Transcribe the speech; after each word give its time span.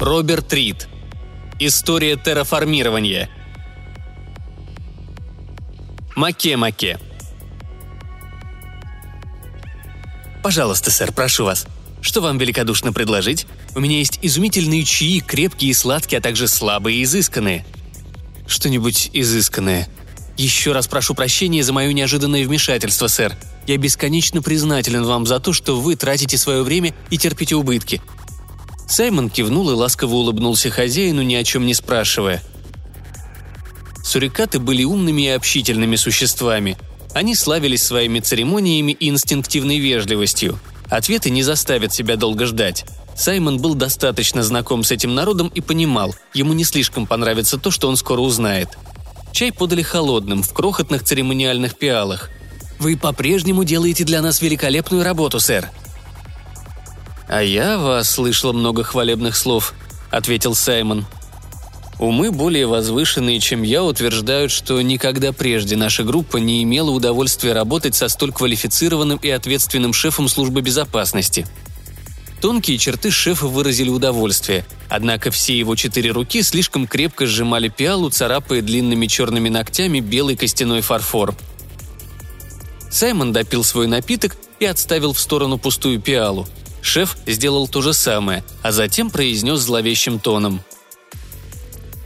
Роберт 0.00 0.50
Рид. 0.54 0.88
История 1.58 2.16
терраформирования. 2.16 3.28
Маке-маке. 6.16 6.98
Пожалуйста, 10.42 10.90
сэр, 10.90 11.12
прошу 11.12 11.44
вас. 11.44 11.66
Что 12.00 12.22
вам 12.22 12.38
великодушно 12.38 12.94
предложить? 12.94 13.46
У 13.74 13.80
меня 13.80 13.98
есть 13.98 14.18
изумительные 14.22 14.84
чаи, 14.84 15.20
крепкие 15.20 15.72
и 15.72 15.74
сладкие, 15.74 16.20
а 16.20 16.22
также 16.22 16.48
слабые 16.48 16.96
и 16.96 17.04
изысканные. 17.04 17.66
Что-нибудь 18.46 19.10
изысканное. 19.12 19.86
Еще 20.38 20.72
раз 20.72 20.88
прошу 20.88 21.14
прощения 21.14 21.62
за 21.62 21.74
мое 21.74 21.92
неожиданное 21.92 22.46
вмешательство, 22.46 23.06
сэр. 23.06 23.36
Я 23.66 23.76
бесконечно 23.76 24.40
признателен 24.40 25.04
вам 25.04 25.26
за 25.26 25.40
то, 25.40 25.52
что 25.52 25.78
вы 25.78 25.94
тратите 25.94 26.38
свое 26.38 26.62
время 26.62 26.94
и 27.10 27.18
терпите 27.18 27.54
убытки. 27.54 28.00
Саймон 28.90 29.30
кивнул 29.30 29.70
и 29.70 29.74
ласково 29.74 30.16
улыбнулся 30.16 30.68
хозяину, 30.68 31.22
ни 31.22 31.36
о 31.36 31.44
чем 31.44 31.64
не 31.64 31.74
спрашивая. 31.74 32.42
Сурикаты 34.02 34.58
были 34.58 34.82
умными 34.82 35.22
и 35.22 35.28
общительными 35.28 35.94
существами. 35.94 36.76
Они 37.14 37.36
славились 37.36 37.84
своими 37.84 38.18
церемониями 38.18 38.90
и 38.90 39.08
инстинктивной 39.08 39.78
вежливостью. 39.78 40.58
Ответы 40.88 41.30
не 41.30 41.44
заставят 41.44 41.94
себя 41.94 42.16
долго 42.16 42.46
ждать. 42.46 42.84
Саймон 43.14 43.58
был 43.58 43.74
достаточно 43.76 44.42
знаком 44.42 44.82
с 44.82 44.90
этим 44.90 45.14
народом 45.14 45.52
и 45.54 45.60
понимал, 45.60 46.16
ему 46.34 46.52
не 46.52 46.64
слишком 46.64 47.06
понравится 47.06 47.58
то, 47.58 47.70
что 47.70 47.88
он 47.88 47.96
скоро 47.96 48.20
узнает. 48.20 48.70
Чай 49.30 49.52
подали 49.52 49.82
холодным, 49.82 50.42
в 50.42 50.52
крохотных 50.52 51.04
церемониальных 51.04 51.78
пиалах. 51.78 52.28
«Вы 52.80 52.96
по-прежнему 52.96 53.62
делаете 53.62 54.02
для 54.02 54.20
нас 54.20 54.42
великолепную 54.42 55.04
работу, 55.04 55.38
сэр», 55.38 55.70
«А 57.30 57.44
я 57.44 57.78
вас 57.78 58.10
слышал 58.10 58.52
много 58.52 58.82
хвалебных 58.82 59.36
слов»,— 59.36 59.72
ответил 60.10 60.56
Саймон. 60.56 61.06
Умы 62.00 62.32
более 62.32 62.66
возвышенные, 62.66 63.38
чем 63.38 63.62
я, 63.62 63.84
утверждают, 63.84 64.50
что 64.50 64.82
никогда 64.82 65.32
прежде 65.32 65.76
наша 65.76 66.02
группа 66.02 66.38
не 66.38 66.64
имела 66.64 66.90
удовольствия 66.90 67.52
работать 67.52 67.94
со 67.94 68.08
столь 68.08 68.32
квалифицированным 68.32 69.18
и 69.18 69.30
ответственным 69.30 69.92
шефом 69.92 70.28
службы 70.28 70.60
безопасности. 70.60 71.46
Тонкие 72.40 72.78
черты 72.78 73.12
шефа 73.12 73.46
выразили 73.46 73.90
удовольствие, 73.90 74.66
однако 74.88 75.30
все 75.30 75.56
его 75.56 75.76
четыре 75.76 76.10
руки 76.10 76.42
слишком 76.42 76.88
крепко 76.88 77.26
сжимали 77.26 77.68
пиалу, 77.68 78.10
царапая 78.10 78.60
длинными 78.60 79.06
черными 79.06 79.48
ногтями 79.48 80.00
белый 80.00 80.34
костяной 80.34 80.80
фарфор. 80.80 81.36
Саймон 82.90 83.32
допил 83.32 83.62
свой 83.62 83.86
напиток 83.86 84.36
и 84.58 84.64
отставил 84.64 85.12
в 85.12 85.20
сторону 85.20 85.58
пустую 85.58 86.00
пиалу– 86.00 86.48
Шеф 86.82 87.16
сделал 87.26 87.68
то 87.68 87.82
же 87.82 87.92
самое, 87.92 88.44
а 88.62 88.72
затем 88.72 89.10
произнес 89.10 89.60
зловещим 89.60 90.18
тоном. 90.18 90.62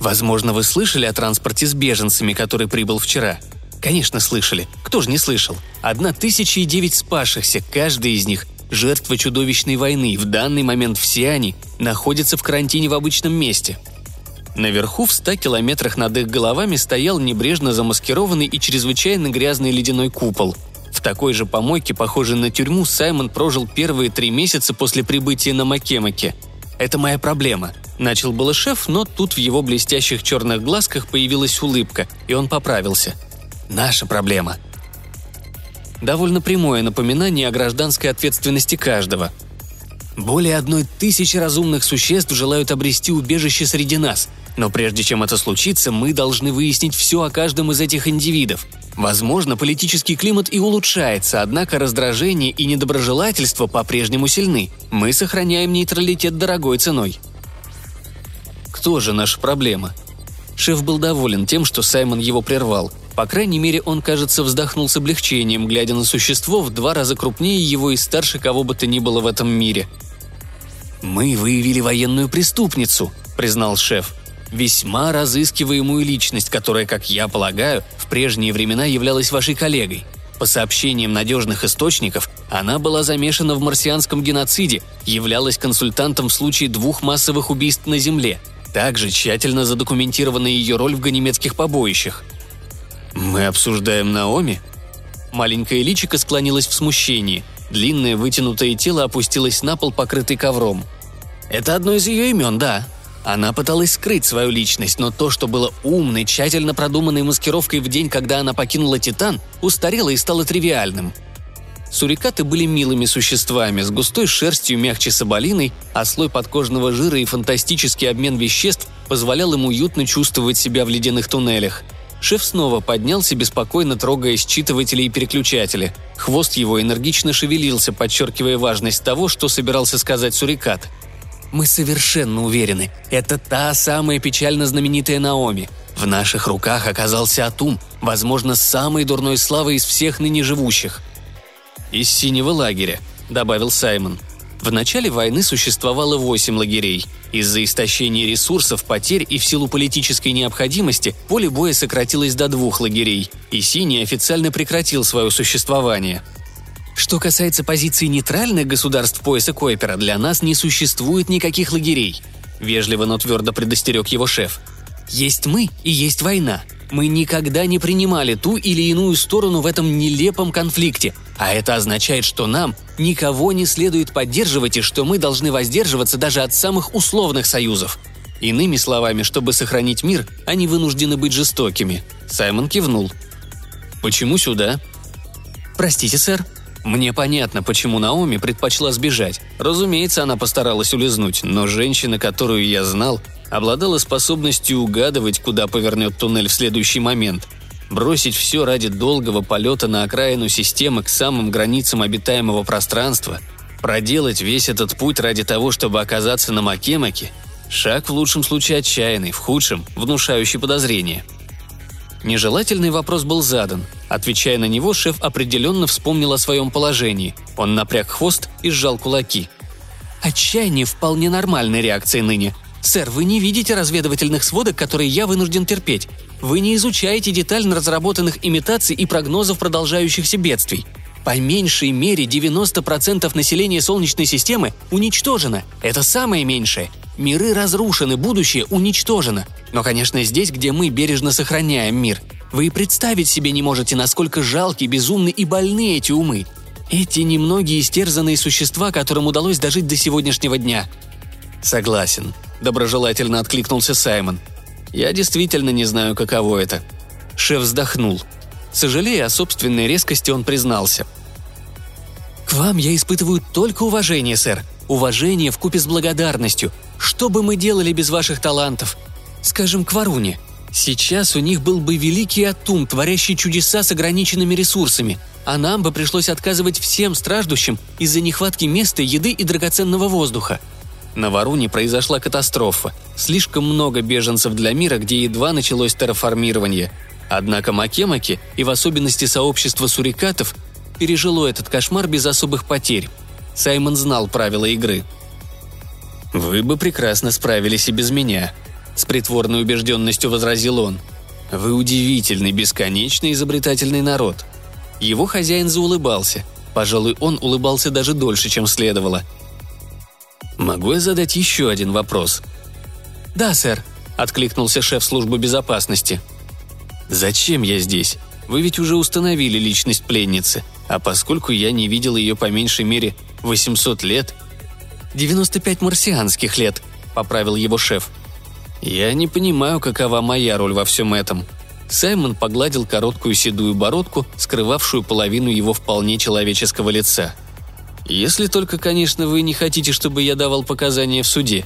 «Возможно, 0.01 0.53
вы 0.53 0.63
слышали 0.63 1.07
о 1.07 1.13
транспорте 1.13 1.67
с 1.67 1.75
беженцами, 1.75 2.33
который 2.33 2.69
прибыл 2.69 2.99
вчера?» 2.99 3.39
«Конечно, 3.81 4.21
слышали. 4.21 4.67
Кто 4.83 5.01
же 5.01 5.11
не 5.11 5.19
слышал? 5.19 5.57
Одна 5.83 6.13
тысяча 6.13 6.61
и 6.61 6.65
девять 6.65 6.95
спасшихся, 6.95 7.63
каждый 7.73 8.13
из 8.13 8.27
них– 8.27 8.47
жертва 8.71 9.17
чудовищной 9.17 9.77
войны. 9.77 10.17
В 10.19 10.25
данный 10.25 10.63
момент 10.63 10.99
все 10.99 11.31
они 11.31 11.55
находятся 11.79 12.37
в 12.37 12.43
карантине 12.43 12.89
в 12.89 12.95
обычном 12.95 13.33
месте». 13.33 13.79
Наверху, 14.57 15.05
в 15.05 15.13
ста 15.13 15.37
километрах 15.37 15.97
над 15.97 16.17
их 16.17 16.29
головами, 16.29 16.77
стоял 16.77 17.19
небрежно 17.19 17.73
замаскированный 17.73 18.47
и 18.47 18.61
чрезвычайно 18.61 19.29
грязный 19.29 19.71
ледяной 19.71 20.11
купол– 20.11 20.57
в 20.95 21.01
такой 21.01 21.33
же 21.33 21.45
помойке, 21.45 21.93
похожей 21.93 22.37
на 22.37 22.51
тюрьму, 22.51 22.85
Саймон 22.85 23.29
прожил 23.29 23.67
первые 23.67 24.11
три 24.11 24.31
месяца 24.31 24.73
после 24.73 25.03
прибытия 25.03 25.53
на 25.53 25.65
Макемаке. 25.65 26.35
«Это 26.79 26.99
моя 26.99 27.19
проблема»,– 27.19 27.73
начал 27.99 28.33
было 28.33 28.55
шеф, 28.55 28.89
но 28.89 29.05
тут 29.05 29.35
в 29.35 29.39
его 29.39 29.63
блестящих 29.63 30.23
черных 30.23 30.63
глазках 30.63 31.09
появилась 31.09 31.61
улыбка, 31.63 32.09
и 32.29 32.35
он 32.35 32.49
поправился. 32.49 33.15
«Наша 33.69 34.07
проблема». 34.07 34.57
Довольно 36.01 36.41
прямое 36.41 36.83
напоминание 36.83 37.49
о 37.49 37.51
гражданской 37.51 38.11
ответственности 38.11 38.77
каждого. 38.77 39.33
Более 40.17 40.57
одной 40.57 40.85
тысячи 40.99 41.37
разумных 41.37 41.85
существ 41.85 42.33
желают 42.33 42.71
обрести 42.71 43.13
убежище 43.13 43.67
среди 43.67 43.99
нас, 43.99 44.29
но 44.57 44.71
прежде 44.71 45.03
чем 45.03 45.23
это 45.23 45.37
случится, 45.37 45.91
мы 45.91 46.13
должны 46.13 46.53
выяснить 46.53 46.95
все 46.95 47.23
о 47.23 47.31
каждом 47.31 47.73
из 47.73 47.81
этих 47.81 48.07
индивидов– 48.09 48.67
Возможно, 48.97 49.57
политический 49.57 50.15
климат 50.15 50.53
и 50.53 50.61
улучшается, 50.61 51.43
однако 51.43 51.79
раздражение 51.79 52.51
и 52.51 52.65
недоброжелательство 52.65 53.67
по-прежнему 53.67 54.29
сильны. 54.29 54.71
Мы 54.91 55.13
сохраняем 55.13 55.73
нейтралитет 55.73 56.39
дорогой 56.39 56.79
ценой. 56.79 57.19
Кто 58.71 59.01
же 59.01 59.13
наша 59.13 59.41
проблема? 59.41 59.95
Шеф 60.57 60.85
был 60.85 60.99
доволен 60.99 61.47
тем, 61.47 61.65
что 61.65 61.83
Саймон 61.83 62.21
его 62.21 62.41
прервал. 62.41 62.93
По 63.15 63.27
крайней 63.27 63.59
мере, 63.59 63.81
он, 63.83 64.03
кажется, 64.03 64.43
вздохнул 64.43 64.89
с 64.89 64.97
облегчением, 64.97 65.67
глядя 65.69 65.95
на 65.95 66.05
существо 66.05 66.63
в 66.63 66.71
два 66.71 66.95
раза 66.95 67.15
крупнее 67.15 67.63
его 67.63 67.91
и 67.91 67.97
старше 67.97 68.39
кого 68.39 68.65
бы 68.65 68.75
то 68.75 68.87
ни 68.87 68.99
было 68.99 69.21
в 69.21 69.27
этом 69.27 69.49
мире. 69.49 69.87
«Мы 71.03 71.37
выявили 71.37 71.81
военную 71.81 72.29
преступницу»,— 72.29 73.13
признал 73.37 73.77
шеф 73.77 74.15
весьма 74.55 75.13
разыскиваемую 75.13 76.05
личность, 76.05 76.49
которая, 76.49 76.87
как 76.87 77.11
я 77.11 77.29
полагаю, 77.29 77.83
в 77.99 78.07
прежние 78.07 78.53
времена 78.53 78.85
являлась 78.85 79.33
вашей 79.33 79.55
коллегой. 79.55 80.05
По 80.39 80.47
сообщениям 80.47 81.13
надежных 81.13 81.65
источников, 81.65 82.29
она 82.51 82.79
была 82.79 83.03
замешана 83.03 83.55
в 83.55 83.61
марсианском 83.61 84.23
геноциде, 84.23 84.83
являлась 85.05 85.59
консультантом 85.59 86.29
в 86.29 86.33
случае 86.33 86.69
двух 86.69 87.03
массовых 87.03 87.51
убийств 87.51 87.87
на 87.87 87.99
Земле. 87.99 88.41
Также 88.73 89.11
тщательно 89.11 89.65
задокументирована 89.65 90.49
ее 90.49 90.77
роль 90.77 90.95
в 90.97 91.01
ганемецких 91.01 91.55
побоищах. 91.55 92.25
«Мы 93.35 93.47
обсуждаем 93.47 94.13
Наоми?» 94.13 94.61
Маленькая 95.33 95.83
личико 95.83 96.19
склонилась 96.19 96.69
в 96.69 96.73
смущении. 96.73 97.43
Длинное 97.69 98.17
вытянутое 98.17 98.77
тело 98.77 99.03
опустилось 99.03 99.65
на 99.65 99.77
пол, 99.77 99.91
покрытый 99.91 100.37
ковром. 100.37 100.85
«Это 101.51 101.75
одно 101.75 101.95
из 101.95 102.07
ее 102.07 102.31
имен, 102.31 102.59
да», 102.59 102.87
она 103.25 103.53
пыталась 103.53 103.95
скрыть 103.95 104.25
свою 104.25 104.51
личность, 104.51 105.01
но 105.01 105.11
то, 105.11 105.31
что 105.31 105.49
было 105.49 105.75
умной, 105.83 106.25
тщательно 106.25 106.75
продуманной 106.75 107.25
маскировкой 107.25 107.81
в 107.81 107.89
день, 107.89 108.09
когда 108.09 108.39
она 108.39 108.55
покинула 108.55 109.01
Титан, 109.01 109.41
устарело 109.61 110.11
и 110.11 110.17
стало 110.17 110.45
тривиальным. 110.45 111.13
Сурикаты 111.91 112.45
были 112.45 112.67
милыми 112.67 113.05
существами, 113.05 113.83
с 113.83 113.91
густой 113.91 114.29
шерстью 114.29 114.79
мягче 114.79 115.11
соболиной, 115.11 115.73
а 115.93 116.05
слой 116.05 116.31
подкожного 116.31 116.93
жира 116.93 117.19
и 117.19 117.25
фантастический 117.25 118.09
обмен 118.09 118.37
веществ 118.37 118.87
позволял 119.09 119.55
им 119.55 119.65
уютно 119.65 120.07
чувствовать 120.07 120.57
себя 120.57 120.85
в 120.85 120.89
ледяных 120.89 121.27
туннелях. 121.27 121.83
Шеф 122.25 122.43
снова 122.43 122.81
поднялся, 122.81 123.37
беспокойно 123.37 123.97
трогая 123.97 124.39
считыватели 124.39 125.03
и 125.03 125.11
переключатели. 125.11 125.93
Хвост 126.17 126.55
его 126.55 126.81
энергично 126.81 127.35
шевелился, 127.35 127.93
подчеркивая 127.93 128.57
важность 128.57 129.05
того, 129.05 129.29
что 129.29 129.49
собирался 129.49 129.99
сказать 129.99 130.35
Сурикат– 130.35 130.89
мы 131.55 131.67
совершенно 131.67 132.43
уверены, 132.43 132.91
это 133.13 133.39
та 133.39 133.73
самая 133.75 134.19
печально 134.19 134.67
знаменитая 134.67 135.21
Наоми. 135.21 135.69
В 135.97 136.05
наших 136.05 136.49
руках 136.49 136.89
оказался 136.89 137.47
Атум, 137.47 137.79
возможно, 138.01 138.57
самой 138.57 139.05
дурной 139.05 139.39
славой 139.39 139.77
из 139.77 139.85
всех 139.85 140.19
ныне 140.19 140.43
живущих. 140.43 141.01
«Из 141.93 142.11
синего 142.11 142.51
лагеря»,— 142.51 142.99
добавил 143.31 143.71
Саймон. 143.71 144.19
В 144.61 144.73
начале 144.73 145.11
войны 145.11 145.43
существовало 145.43 146.17
восемь 146.17 146.57
лагерей. 146.57 147.05
Из-за 147.33 147.63
истощения 147.63 148.27
ресурсов, 148.27 148.85
потерь 148.85 149.27
и 149.29 149.39
в 149.39 149.45
силу 149.45 149.69
политической 149.69 150.33
необходимости 150.33 151.15
поле 151.29 151.51
боя 151.51 151.73
сократилось 151.73 152.35
до 152.35 152.49
двух 152.49 152.81
лагерей, 152.81 153.31
и 153.51 153.61
Синий 153.61 154.03
официально 154.03 154.51
прекратил 154.51 155.05
свое 155.05 155.31
существование— 155.31 156.23
что 156.95 157.19
касается 157.19 157.65
позиции 157.65 158.07
нейтральных 158.07 158.67
государств 158.67 159.21
пояса 159.21 159.53
Койпера, 159.53 159.97
для 159.97 160.17
нас 160.17 160.43
не 160.43 160.55
существует 160.55 161.29
никаких 161.29 161.73
лагерей»,– 161.73 162.23
вежливо, 162.61 163.05
но 163.05 163.19
твердо 163.19 163.53
предостерег 163.53 164.09
его 164.09 164.27
шеф. 164.27 164.61
«Есть 165.09 165.47
мы 165.47 165.69
и 165.83 165.91
есть 165.91 166.23
война. 166.23 166.63
Мы 166.91 167.09
никогда 167.09 167.67
не 167.67 167.79
принимали 167.79 168.35
ту 168.35 168.57
или 168.57 168.83
иную 168.83 169.17
сторону 169.17 169.61
в 169.61 169.67
этом 169.67 169.99
нелепом 169.99 170.53
конфликте, 170.53 171.15
а 171.39 171.53
это 171.53 171.75
означает, 171.75 172.25
что 172.25 172.47
нам 172.47 172.75
никого 172.99 173.53
не 173.53 173.67
следует 173.67 174.13
поддерживать 174.13 174.77
и 174.77 174.81
что 174.81 175.05
мы 175.05 175.19
должны 175.19 175.51
воздерживаться 175.51 176.19
даже 176.19 176.43
от 176.43 176.55
самых 176.55 176.95
условных 176.95 177.47
союзов. 177.47 177.99
Иными 178.41 178.77
словами, 178.77 179.23
чтобы 179.23 179.53
сохранить 179.53 180.03
мир, 180.03 180.27
они 180.47 180.67
вынуждены 180.67 181.17
быть 181.17 181.33
жестокими. 181.33 182.05
Саймон 182.27 182.69
кивнул. 182.69 183.11
«Почему 184.03 184.39
сюда?» 184.39 184.81
«Простите, 185.77 186.19
сэр», 186.19 186.45
мне 186.85 187.15
понятно, 187.15 187.63
почему 187.63 187.99
Наоми 187.99 188.37
предпочла 188.37 188.93
сбежать. 188.93 189.41
Разумеется, 189.59 190.23
она 190.23 190.37
постаралась 190.37 190.93
улизнуть, 190.93 191.41
но 191.43 191.67
женщина, 191.67 192.19
которую 192.19 192.67
я 192.67 192.85
знал, 192.85 193.23
обладала 193.51 193.99
способностью 193.99 194.79
угадывать, 194.79 195.41
куда 195.41 195.67
повернет 195.67 196.17
туннель 196.19 196.49
в 196.49 196.53
следующий 196.53 197.01
момент. 197.01 197.49
Бросить 197.91 198.35
все 198.35 198.65
ради 198.65 198.89
долгого 198.89 199.43
полета 199.43 199.89
на 199.89 200.03
окраину 200.03 200.49
системы 200.49 201.03
к 201.03 201.09
самым 201.09 201.51
границам 201.51 202.03
обитаемого 202.03 202.63
пространства, 202.63 203.41
проделать 203.81 204.41
весь 204.41 204.69
этот 204.69 204.97
путь 204.97 205.21
ради 205.21 205.45
того, 205.45 205.71
чтобы 205.71 206.01
оказаться 206.01 206.53
на 206.53 206.63
Макемаке– 206.63 207.31
Шаг 207.69 208.09
в 208.09 208.13
лучшем 208.13 208.45
случае 208.45 208.79
отчаянный, 208.79 209.33
в 209.33 209.39
худшем– 209.39 209.85
внушающий 209.97 210.61
подозрение. 210.61 211.25
Нежелательный 212.23 212.91
вопрос 212.91 213.25
был 213.25 213.43
задан. 213.43 213.85
Отвечая 214.09 214.59
на 214.59 214.67
него, 214.67 214.95
шеф 214.95 215.21
определенно 215.21 215.87
вспомнил 215.87 216.33
о 216.33 216.39
своем 216.39 216.71
положении. 216.71 217.35
Он 217.57 217.75
напряг 217.75 218.09
хвост 218.09 218.49
и 218.63 218.71
сжал 218.71 218.97
кулаки. 218.97 219.49
«Отчаяние 220.23 220.87
вполне 220.87 221.29
нормальной 221.29 221.83
реакции 221.83 222.21
ныне. 222.21 222.55
Сэр, 222.85 223.09
вы 223.09 223.25
не 223.25 223.41
видите 223.41 223.75
разведывательных 223.75 224.45
сводок, 224.45 224.77
которые 224.77 225.09
я 225.09 225.27
вынужден 225.27 225.65
терпеть. 225.65 226.07
Вы 226.43 226.61
не 226.61 226.77
изучаете 226.77 227.31
детально 227.31 227.77
разработанных 227.77 228.45
имитаций 228.45 228.95
и 228.95 229.07
прогнозов 229.07 229.59
продолжающихся 229.59 230.37
бедствий. 230.37 230.85
По 231.25 231.35
меньшей 231.39 231.93
мере 231.93 232.25
90% 232.25 233.35
населения 233.35 233.81
Солнечной 233.81 234.27
системы 234.27 234.75
уничтожено. 234.91 235.63
Это 235.81 236.03
самое 236.03 236.45
меньшее. 236.45 236.91
Миры 237.17 237.55
разрушены, 237.55 238.19
будущее 238.19 238.67
уничтожено. 238.67 239.47
Но, 239.73 239.83
конечно, 239.83 240.23
здесь, 240.23 240.51
где 240.51 240.71
мы 240.71 240.91
бережно 240.91 241.33
сохраняем 241.33 241.97
мир. 241.97 242.21
Вы 242.53 242.67
и 242.67 242.71
представить 242.71 243.29
себе 243.29 243.51
не 243.53 243.63
можете, 243.63 243.97
насколько 243.97 244.43
жалки, 244.43 244.85
безумны 244.85 245.31
и 245.31 245.47
больны 245.47 245.97
эти 245.97 246.13
умы. 246.13 246.45
Эти 246.91 247.21
немногие 247.21 247.81
истерзанные 247.81 248.37
существа, 248.37 248.93
которым 248.93 249.27
удалось 249.27 249.59
дожить 249.59 249.87
до 249.87 249.97
сегодняшнего 249.97 250.59
дня. 250.59 250.87
Согласен, 251.63 252.35
доброжелательно 252.61 253.41
откликнулся 253.41 253.95
Саймон. 253.95 254.41
Я 254.93 255.13
действительно 255.13 255.71
не 255.71 255.85
знаю, 255.85 256.15
каково 256.15 256.59
это. 256.59 256.83
Шеф 257.37 257.63
вздохнул. 257.63 258.23
Сожалея 258.73 259.27
о 259.27 259.31
собственной 259.31 259.87
резкости, 259.87 260.31
он 260.31 260.45
признался. 260.45 261.07
«К 262.47 262.53
вам 262.55 262.77
я 262.77 262.95
испытываю 262.95 263.43
только 263.53 263.85
уважение, 263.85 264.37
сэр. 264.37 264.63
Уважение 264.89 265.51
в 265.51 265.59
купе 265.59 265.79
с 265.79 265.87
благодарностью. 265.87 266.73
Что 266.99 267.29
бы 267.29 267.43
мы 267.43 267.57
делали 267.57 267.93
без 267.93 268.11
ваших 268.11 268.41
талантов? 268.41 268.97
Скажем, 269.43 269.85
к 269.85 269.93
Варуне. 269.93 270.39
Сейчас 270.73 271.37
у 271.37 271.41
них 271.41 271.63
был 271.63 271.81
бы 271.81 271.97
великий 271.97 272.45
Атум, 272.45 272.87
творящий 272.87 273.37
чудеса 273.37 273.83
с 273.83 273.93
ограниченными 273.93 274.55
ресурсами, 274.55 275.19
а 275.45 275.57
нам 275.57 275.83
бы 275.83 275.93
пришлось 275.93 276.29
отказывать 276.29 276.81
всем 276.81 277.15
страждущим 277.15 277.79
из-за 277.99 278.21
нехватки 278.21 278.65
места, 278.65 279.03
еды 279.03 279.31
и 279.31 279.45
драгоценного 279.45 280.09
воздуха. 280.09 280.61
На 281.15 281.31
Варуне 281.31 281.69
произошла 281.69 282.21
катастрофа. 282.21 282.93
Слишком 283.17 283.65
много 283.65 284.03
беженцев 284.03 284.55
для 284.55 284.73
мира, 284.73 284.99
где 284.99 285.23
едва 285.23 285.53
началось 285.53 285.95
терраформирование– 285.95 286.91
Однако 287.29 287.73
Макемаки, 287.73 288.39
и 288.57 288.65
в 288.65 288.71
особенности 288.71 289.25
сообщество 289.25 289.87
сурикатов, 289.87 290.55
пережило 290.99 291.47
этот 291.47 291.69
кошмар 291.69 292.07
без 292.07 292.27
особых 292.27 292.65
потерь. 292.65 293.09
Саймон 293.55 293.97
знал 293.97 294.29
правила 294.29 294.67
игры. 294.67 295.05
«Вы 296.33 296.63
бы 296.63 296.77
прекрасно 296.77 297.31
справились 297.31 297.89
и 297.89 297.93
без 297.93 298.11
меня»,– 298.11 298.53
с 298.97 299.05
притворной 299.05 299.63
убежденностью 299.63 300.31
возразил 300.31 300.79
он. 300.79 301.01
«Вы 301.51 301.73
удивительный, 301.73 302.53
бесконечно 302.53 303.33
изобретательный 303.33 304.03
народ». 304.03 304.45
Его 305.01 305.27
хозяин 305.27 305.69
заулыбался. 305.69 306.45
Пожалуй, 306.73 307.17
он 307.21 307.39
улыбался 307.41 307.91
даже 307.91 308.15
дольше, 308.15 308.49
чем 308.49 308.67
следовало. 308.67 309.23
«Могу 310.59 310.93
я 310.93 311.01
задать 311.01 311.37
еще 311.37 311.71
один 311.71 311.93
вопрос?» 311.93 312.43
«Да, 313.35 313.55
сэр»,– 313.55 313.83
откликнулся 314.17 314.83
шеф 314.83 315.03
службы 315.05 315.39
безопасности– 315.39 316.21
«Зачем 317.09 317.63
я 317.63 317.79
здесь? 317.79 318.17
Вы 318.49 318.63
ведь 318.63 318.79
уже 318.79 318.97
установили 318.97 319.59
личность 319.59 320.05
пленницы, 320.05 320.65
а 320.89 320.99
поскольку 320.99 321.53
я 321.53 321.71
не 321.71 321.89
видел 321.89 322.17
ее 322.17 322.37
по 322.37 322.51
меньшей 322.51 322.85
мере 322.85 323.15
800 323.43 324.03
лет...» 324.03 324.35
«95 325.15 325.79
марсианских 325.81 326.59
лет»,— 326.59 326.83
поправил 327.15 327.57
его 327.57 327.79
шеф. 327.79 328.11
«Я 328.83 329.13
не 329.15 329.29
понимаю, 329.29 329.81
какова 329.81 330.21
моя 330.21 330.59
роль 330.59 330.73
во 330.73 330.85
всем 330.85 331.15
этом». 331.15 331.45
Саймон 331.89 332.35
погладил 332.35 332.87
короткую 332.87 333.35
седую 333.35 333.75
бородку, 333.75 334.27
скрывавшую 334.37 335.03
половину 335.03 335.51
его 335.51 335.75
вполне 335.75 336.19
человеческого 336.19 336.91
лица. 336.91 337.35
«Если 338.07 338.47
только, 338.47 338.79
конечно, 338.79 339.27
вы 339.27 339.43
не 339.43 339.55
хотите, 339.55 339.93
чтобы 339.93 340.23
я 340.23 340.35
давал 340.35 340.63
показания 340.63 341.23
в 341.23 341.27
суде». 341.27 341.65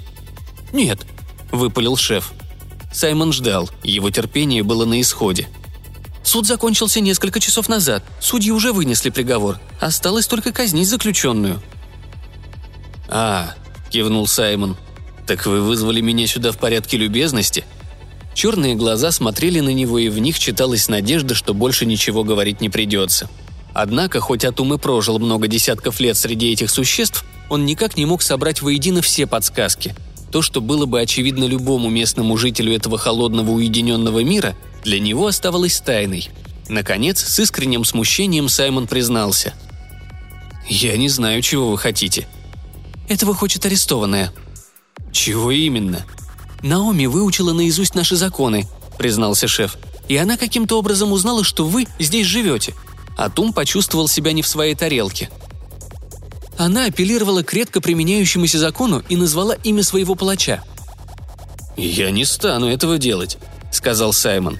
«Нет»,— 0.72 1.00
выпалил 1.52 1.96
шеф. 1.96 2.32
Саймон 2.92 3.32
ждал, 3.32 3.68
его 3.82 4.10
терпение 4.10 4.62
было 4.62 4.84
на 4.84 5.00
исходе. 5.00 5.48
Суд 6.22 6.46
закончился 6.46 7.00
несколько 7.00 7.40
часов 7.40 7.68
назад. 7.68 8.04
Судьи 8.20 8.50
уже 8.50 8.72
вынесли 8.72 9.10
приговор. 9.10 9.58
Осталось 9.80 10.26
только 10.26 10.52
казнить 10.52 10.88
заключенную. 10.88 11.62
«А»,— 13.08 13.54
кивнул 13.90 14.26
Саймон,— 14.26 14.76
«так 15.26 15.46
вы 15.46 15.62
вызвали 15.62 16.00
меня 16.00 16.26
сюда 16.26 16.52
в 16.52 16.58
порядке 16.58 16.98
любезности?» 16.98 17.64
Черные 18.34 18.74
глаза 18.74 19.10
смотрели 19.10 19.60
на 19.60 19.70
него, 19.70 19.98
и 19.98 20.08
в 20.08 20.18
них 20.18 20.38
читалась 20.38 20.88
надежда, 20.88 21.34
что 21.34 21.54
больше 21.54 21.86
ничего 21.86 22.22
говорить 22.22 22.60
не 22.60 22.68
придется. 22.68 23.28
Однако, 23.74 24.20
хоть 24.20 24.44
Атум 24.44 24.74
и 24.74 24.78
прожил 24.78 25.18
много 25.18 25.46
десятков 25.46 26.00
лет 26.00 26.16
среди 26.16 26.52
этих 26.52 26.70
существ, 26.70 27.24
он 27.48 27.64
никак 27.64 27.96
не 27.96 28.06
мог 28.06 28.22
собрать 28.22 28.62
воедино 28.62 29.02
все 29.02 29.26
подсказки— 29.26 29.94
то, 30.30 30.42
что 30.42 30.60
было 30.60 30.86
бы 30.86 31.00
очевидно 31.00 31.44
любому 31.44 31.88
местному 31.88 32.36
жителю 32.36 32.74
этого 32.74 32.98
холодного 32.98 33.50
уединенного 33.50 34.22
мира, 34.22 34.54
для 34.84 35.00
него 35.00 35.26
оставалось 35.26 35.80
тайной. 35.80 36.28
Наконец, 36.68 37.24
с 37.24 37.38
искренним 37.38 37.84
смущением 37.84 38.48
Саймон 38.48 38.86
признался. 38.86 39.54
«Я 40.68 40.96
не 40.98 41.08
знаю, 41.08 41.40
чего 41.40 41.70
вы 41.70 41.78
хотите». 41.78 42.28
«Этого 43.08 43.34
хочет 43.34 43.64
арестованная». 43.64 44.32
«Чего 45.12 45.50
именно?» 45.50 46.04
«Наоми 46.62 47.06
выучила 47.06 47.54
наизусть 47.54 47.94
наши 47.94 48.16
законы»,— 48.16 48.68
признался 48.98 49.48
шеф. 49.48 49.78
«И 50.08 50.16
она 50.16 50.36
каким-то 50.36 50.78
образом 50.78 51.12
узнала, 51.12 51.42
что 51.42 51.64
вы 51.64 51.86
здесь 51.98 52.26
живете». 52.26 52.74
А 53.18 53.28
Тум 53.28 53.52
почувствовал 53.52 54.08
себя 54.08 54.32
не 54.32 54.40
в 54.40 54.48
своей 54.48 54.74
тарелке— 54.74 55.28
она 56.58 56.86
апеллировала 56.86 57.44
к 57.44 57.54
редко 57.54 57.80
применяющемуся 57.80 58.58
закону 58.58 59.04
и 59.08 59.16
назвала 59.16 59.54
имя 59.62 59.84
своего 59.84 60.16
палача. 60.16 60.64
«Я 61.76 62.10
не 62.10 62.24
стану 62.24 62.66
этого 62.66 62.98
делать»,— 62.98 63.38
сказал 63.70 64.12
Саймон. 64.12 64.58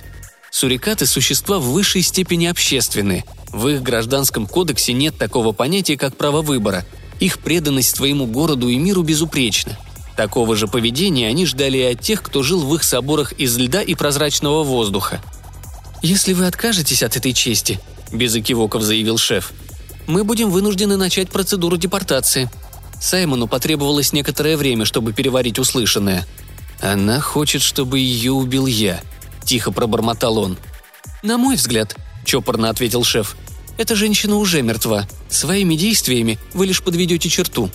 Сурикаты– 0.52 1.06
существа 1.06 1.58
в 1.58 1.64
высшей 1.64 2.02
степени 2.02 2.46
общественные. 2.46 3.24
В 3.48 3.66
их 3.66 3.82
гражданском 3.82 4.46
кодексе 4.46 4.92
нет 4.92 5.18
такого 5.18 5.50
понятия, 5.50 5.96
как 5.96 6.16
право 6.16 6.40
выбора. 6.40 6.86
Их 7.18 7.40
преданность 7.40 7.96
своему 7.96 8.26
городу 8.26 8.68
и 8.68 8.78
миру 8.78 9.02
безупречна. 9.02 9.76
Такого 10.16 10.54
же 10.54 10.68
поведения 10.68 11.26
они 11.26 11.46
ждали 11.46 11.78
и 11.78 11.82
от 11.82 12.00
тех, 12.00 12.22
кто 12.22 12.44
жил 12.44 12.64
в 12.64 12.72
их 12.76 12.84
соборах 12.84 13.32
из 13.32 13.56
льда 13.58 13.82
и 13.82 13.94
прозрачного 13.94 14.62
воздуха. 14.62 15.20
«Если 16.00 16.32
вы 16.32 16.46
откажетесь 16.46 17.02
от 17.02 17.16
этой 17.16 17.32
чести»,– 17.32 17.80
без 18.12 18.34
экивоков 18.36 18.82
заявил 18.82 19.18
шеф, 19.18 19.52
мы 20.08 20.24
будем 20.24 20.50
вынуждены 20.50 20.96
начать 20.96 21.28
процедуру 21.28 21.76
депортации». 21.76 22.50
Саймону 23.00 23.46
потребовалось 23.46 24.12
некоторое 24.12 24.56
время, 24.56 24.84
чтобы 24.84 25.12
переварить 25.12 25.58
услышанное. 25.58 26.26
«Она 26.80 27.20
хочет, 27.20 27.62
чтобы 27.62 28.00
ее 28.00 28.32
убил 28.32 28.66
я»,– 28.66 29.00
тихо 29.44 29.70
пробормотал 29.70 30.38
он. 30.38 30.56
«На 31.22 31.36
мой 31.36 31.56
взгляд»,– 31.56 31.94
чопорно 32.24 32.70
ответил 32.70 33.04
шеф,– 33.04 33.36
«эта 33.78 33.94
женщина 33.94 34.36
уже 34.36 34.62
мертва. 34.62 35.06
Своими 35.28 35.76
действиями 35.76 36.38
вы 36.54 36.66
лишь 36.66 36.82
подведете 36.82 37.28
черту». 37.28 37.70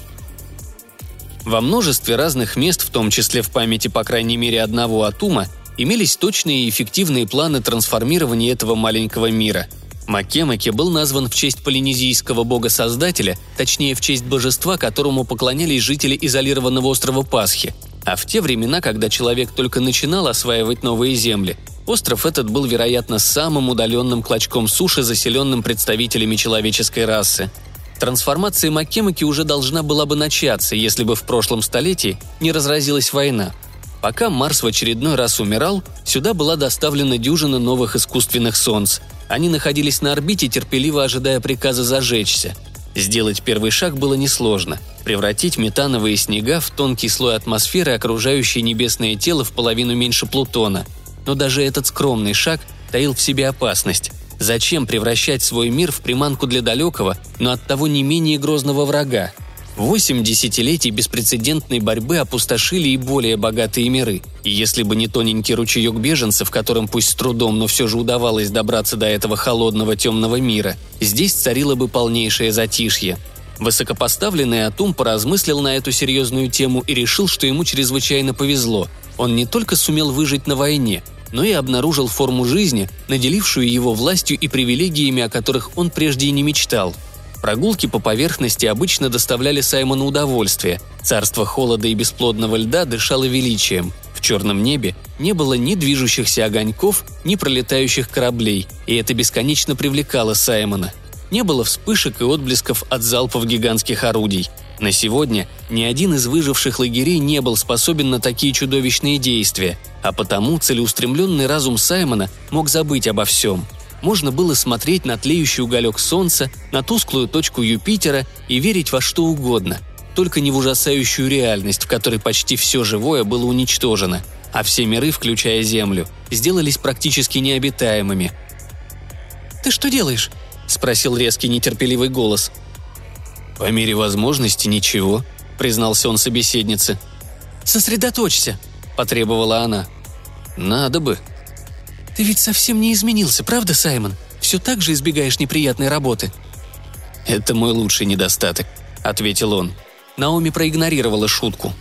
Во 1.44 1.62
множестве 1.62 2.16
разных 2.16 2.56
мест, 2.56 2.82
в 2.82 2.90
том 2.90 3.10
числе 3.12 3.42
в 3.42 3.52
памяти 3.52 3.90
по 3.90 4.04
крайней 4.04 4.38
мере 4.38 4.62
одного 4.62 5.04
Атума, 5.04 5.48
имелись 5.78 6.18
точные 6.18 6.66
и 6.66 6.70
эффективные 6.70 7.28
планы 7.28 7.62
трансформирования 7.62 8.52
этого 8.52 8.76
маленького 8.76 9.30
мира– 9.30 9.68
Макемаки 10.08 10.70
был 10.70 10.90
назван 10.90 11.30
в 11.30 11.36
честь 11.36 11.64
полинезийского 11.64 12.44
бога-создателя, 12.44 13.38
точнее 13.58 13.96
в 13.96 14.02
честь 14.02 14.26
божества, 14.26 14.78
которому 14.78 15.24
поклонялись 15.24 15.82
жители 15.82 16.18
изолированного 16.20 16.88
острова 16.88 17.24
Пасхи. 17.24 17.74
А 18.06 18.16
в 18.16 18.26
те 18.26 18.42
времена, 18.42 18.82
когда 18.82 19.10
человек 19.10 19.52
только 19.52 19.80
начинал 19.80 20.28
осваивать 20.28 20.84
новые 20.84 21.16
земли, 21.16 21.58
остров 21.86 22.26
этот 22.26 22.50
был, 22.50 22.66
вероятно, 22.66 23.20
самым 23.20 23.70
удаленным 23.70 24.22
клочком 24.22 24.68
суши, 24.68 25.04
заселенным 25.04 25.64
представителями 25.64 26.36
человеческой 26.36 27.06
расы. 27.06 27.50
Трансформация 28.00 28.72
Макемаки 28.72 29.24
уже 29.24 29.46
должна 29.46 29.84
была 29.84 30.06
бы 30.06 30.16
начаться, 30.16 30.76
если 30.76 31.04
бы 31.04 31.16
в 31.16 31.24
прошлом 31.24 31.62
столетии 31.62 32.18
не 32.42 32.52
разразилась 32.52 33.14
война. 33.14 33.54
Пока 34.04 34.30
Марс 34.30 34.62
в 34.62 34.68
очередной 34.68 35.16
раз 35.16 35.40
умирал, 35.40 35.84
сюда 36.04 36.36
была 36.36 36.58
доставлена 36.58 37.18
дюжина 37.18 37.58
новых 37.58 37.96
искусственных 37.96 38.56
солнц– 38.56 39.00
они 39.34 39.50
находились 39.50 40.04
на 40.04 40.12
орбите, 40.12 40.48
терпеливо 40.48 41.04
ожидая 41.04 41.40
приказа 41.40 41.84
зажечься. 41.84 42.56
Сделать 42.94 43.42
первый 43.42 43.72
шаг 43.72 43.98
было 43.98 44.14
несложно– 44.14 44.80
превратить 45.04 45.58
метановые 45.58 46.18
снега 46.18 46.60
в 46.60 46.70
тонкий 46.70 47.10
слой 47.10 47.36
атмосферы, 47.36 47.94
окружающий 47.94 48.62
небесное 48.62 49.16
тело 49.16 49.44
в 49.44 49.52
половину 49.52 49.96
меньше 49.96 50.28
Плутона. 50.28 50.86
Но 51.26 51.34
даже 51.34 51.64
этот 51.64 51.88
скромный 51.88 52.34
шаг 52.34 52.62
таил 52.92 53.16
в 53.16 53.22
себе 53.22 53.48
опасность. 53.48 54.12
Зачем 54.38 54.86
превращать 54.86 55.42
свой 55.42 55.70
мир 55.70 55.92
в 55.92 56.02
приманку 56.02 56.46
для 56.46 56.62
далекого, 56.62 57.18
но 57.40 57.54
оттого 57.54 57.88
не 57.88 58.04
менее 58.04 58.38
грозного 58.38 58.86
врага? 58.86 59.32
Восемь 59.76 60.24
десятилетий 60.24 60.92
беспрецедентной 60.92 61.80
борьбы 61.80 62.18
опустошили 62.18 62.90
и 62.90 62.98
более 62.98 63.38
богатые 63.38 63.90
миры. 63.90 64.22
И 64.44 64.52
если 64.52 64.84
бы 64.84 64.96
не 64.96 65.08
тоненький 65.08 65.56
ручеек 65.56 65.96
беженцев, 65.96 66.52
которым 66.52 66.88
пусть 66.88 67.10
с 67.10 67.16
трудом, 67.16 67.58
но 67.58 67.66
все 67.66 67.88
же 67.88 67.98
удавалось 67.98 68.52
добраться 68.52 68.98
до 68.98 69.08
этого 69.08 69.36
холодного 69.36 69.96
темного 69.96 70.40
мира, 70.40 70.78
здесь 71.00 71.34
царило 71.34 71.74
бы 71.74 71.88
полнейшее 71.88 72.52
затишье. 72.52 73.18
Высокопоставленный 73.60 74.68
Атум 74.68 74.94
поразмыслил 74.94 75.62
на 75.62 75.76
эту 75.76 75.92
серьезную 75.92 76.52
тему 76.52 76.84
и 76.86 76.94
решил, 76.94 77.28
что 77.28 77.48
ему 77.48 77.64
чрезвычайно 77.64 78.36
повезло. 78.36 78.88
Он 79.18 79.36
не 79.36 79.48
только 79.48 79.76
сумел 79.76 80.12
выжить 80.12 80.46
на 80.46 80.56
войне, 80.56 81.04
но 81.32 81.44
и 81.44 81.52
обнаружил 81.52 82.08
форму 82.08 82.46
жизни, 82.46 82.90
наделившую 83.08 83.68
его 83.68 83.94
властью 83.94 84.38
и 84.38 84.48
привилегиями, 84.48 85.24
о 85.24 85.30
которых 85.30 85.72
он 85.78 85.90
прежде 85.90 86.28
и 86.28 86.32
не 86.32 86.44
мечтал– 86.44 86.94
Прогулки 87.44 87.88
по 87.88 88.00
поверхности 88.00 88.66
обычно 88.68 89.10
доставляли 89.10 89.60
Саймону 89.60 90.06
удовольствие. 90.06 90.80
Царство 91.02 91.46
холода 91.46 91.90
и 91.90 91.94
бесплодного 91.94 92.56
льда 92.56 92.86
дышало 92.86 93.26
величием. 93.26 93.92
В 94.16 94.22
черном 94.22 94.64
небе 94.64 94.96
не 95.20 95.34
было 95.34 95.56
ни 95.56 95.76
движущихся 95.76 96.46
огоньков, 96.46 97.04
ни 97.26 97.36
пролетающих 97.36 98.10
кораблей, 98.10 98.66
и 98.88 98.96
это 98.96 99.14
бесконечно 99.14 99.76
привлекало 99.76 100.36
Саймона. 100.36 100.94
Не 101.32 101.44
было 101.44 101.66
вспышек 101.66 102.22
и 102.22 102.24
отблесков 102.24 102.86
от 102.90 103.02
залпов 103.02 103.46
гигантских 103.46 104.06
орудий. 104.06 104.50
На 104.80 104.94
сегодня 104.94 105.46
ни 105.70 105.84
один 105.84 106.14
из 106.14 106.28
выживших 106.28 106.80
лагерей 106.80 107.20
не 107.20 107.42
был 107.42 107.58
способен 107.58 108.10
на 108.10 108.22
такие 108.22 108.54
чудовищные 108.54 109.18
действия, 109.18 109.78
а 110.02 110.14
потому 110.14 110.60
целеустремленный 110.60 111.48
разум 111.48 111.78
Саймона 111.78 112.30
мог 112.52 112.70
забыть 112.70 113.06
обо 113.06 113.26
всем– 113.26 113.66
можно 114.04 114.32
было 114.32 114.54
смотреть 114.54 115.06
на 115.06 115.18
тлеющий 115.18 115.64
уголек 115.64 115.98
Солнца, 115.98 116.52
на 116.72 116.84
тусклую 116.84 117.28
точку 117.28 117.62
Юпитера 117.62 118.28
и 118.50 118.60
верить 118.60 118.92
во 118.92 119.00
что 119.02 119.24
угодно, 119.24 119.80
только 120.14 120.42
не 120.42 120.52
в 120.52 120.58
ужасающую 120.58 121.30
реальность, 121.30 121.86
в 121.86 121.88
которой 121.88 122.20
почти 122.20 122.58
все 122.58 122.84
живое 122.84 123.24
было 123.24 123.46
уничтожено, 123.46 124.22
а 124.52 124.62
все 124.62 124.86
миры, 124.86 125.12
включая 125.12 125.64
Землю, 125.64 126.06
сделались 126.30 126.78
практически 126.78 127.38
необитаемыми. 127.38 128.34
«Ты 129.64 129.72
что 129.72 129.90
делаешь?»– 129.90 130.30
спросил 130.68 131.16
резкий 131.16 131.48
нетерпеливый 131.48 132.10
голос. 132.10 132.52
«По 133.58 133.72
мере 133.72 133.96
возможности 133.96 134.68
ничего»,– 134.68 135.24
признался 135.58 136.10
он 136.10 136.18
собеседнице. 136.18 137.00
«Сосредоточься»,– 137.64 138.60
потребовала 138.98 139.60
она. 139.60 139.88
«Надо 140.58 141.00
бы», 141.00 141.18
«Ты 142.16 142.24
ведь 142.24 142.40
совсем 142.40 142.80
не 142.80 142.94
изменился, 142.94 143.44
правда, 143.44 143.74
Саймон? 143.74 144.14
Все 144.40 144.60
так 144.60 144.82
же 144.82 144.94
избегаешь 144.94 145.40
неприятной 145.40 145.90
работы?» 145.90 146.32
«Это 147.28 147.56
мой 147.56 147.72
лучший 147.72 148.06
недостаток»,— 148.06 148.68
ответил 149.04 149.54
он. 149.54 149.74
Наоми 150.18 150.50
проигнорировала 150.50 151.28
шутку. 151.28 151.74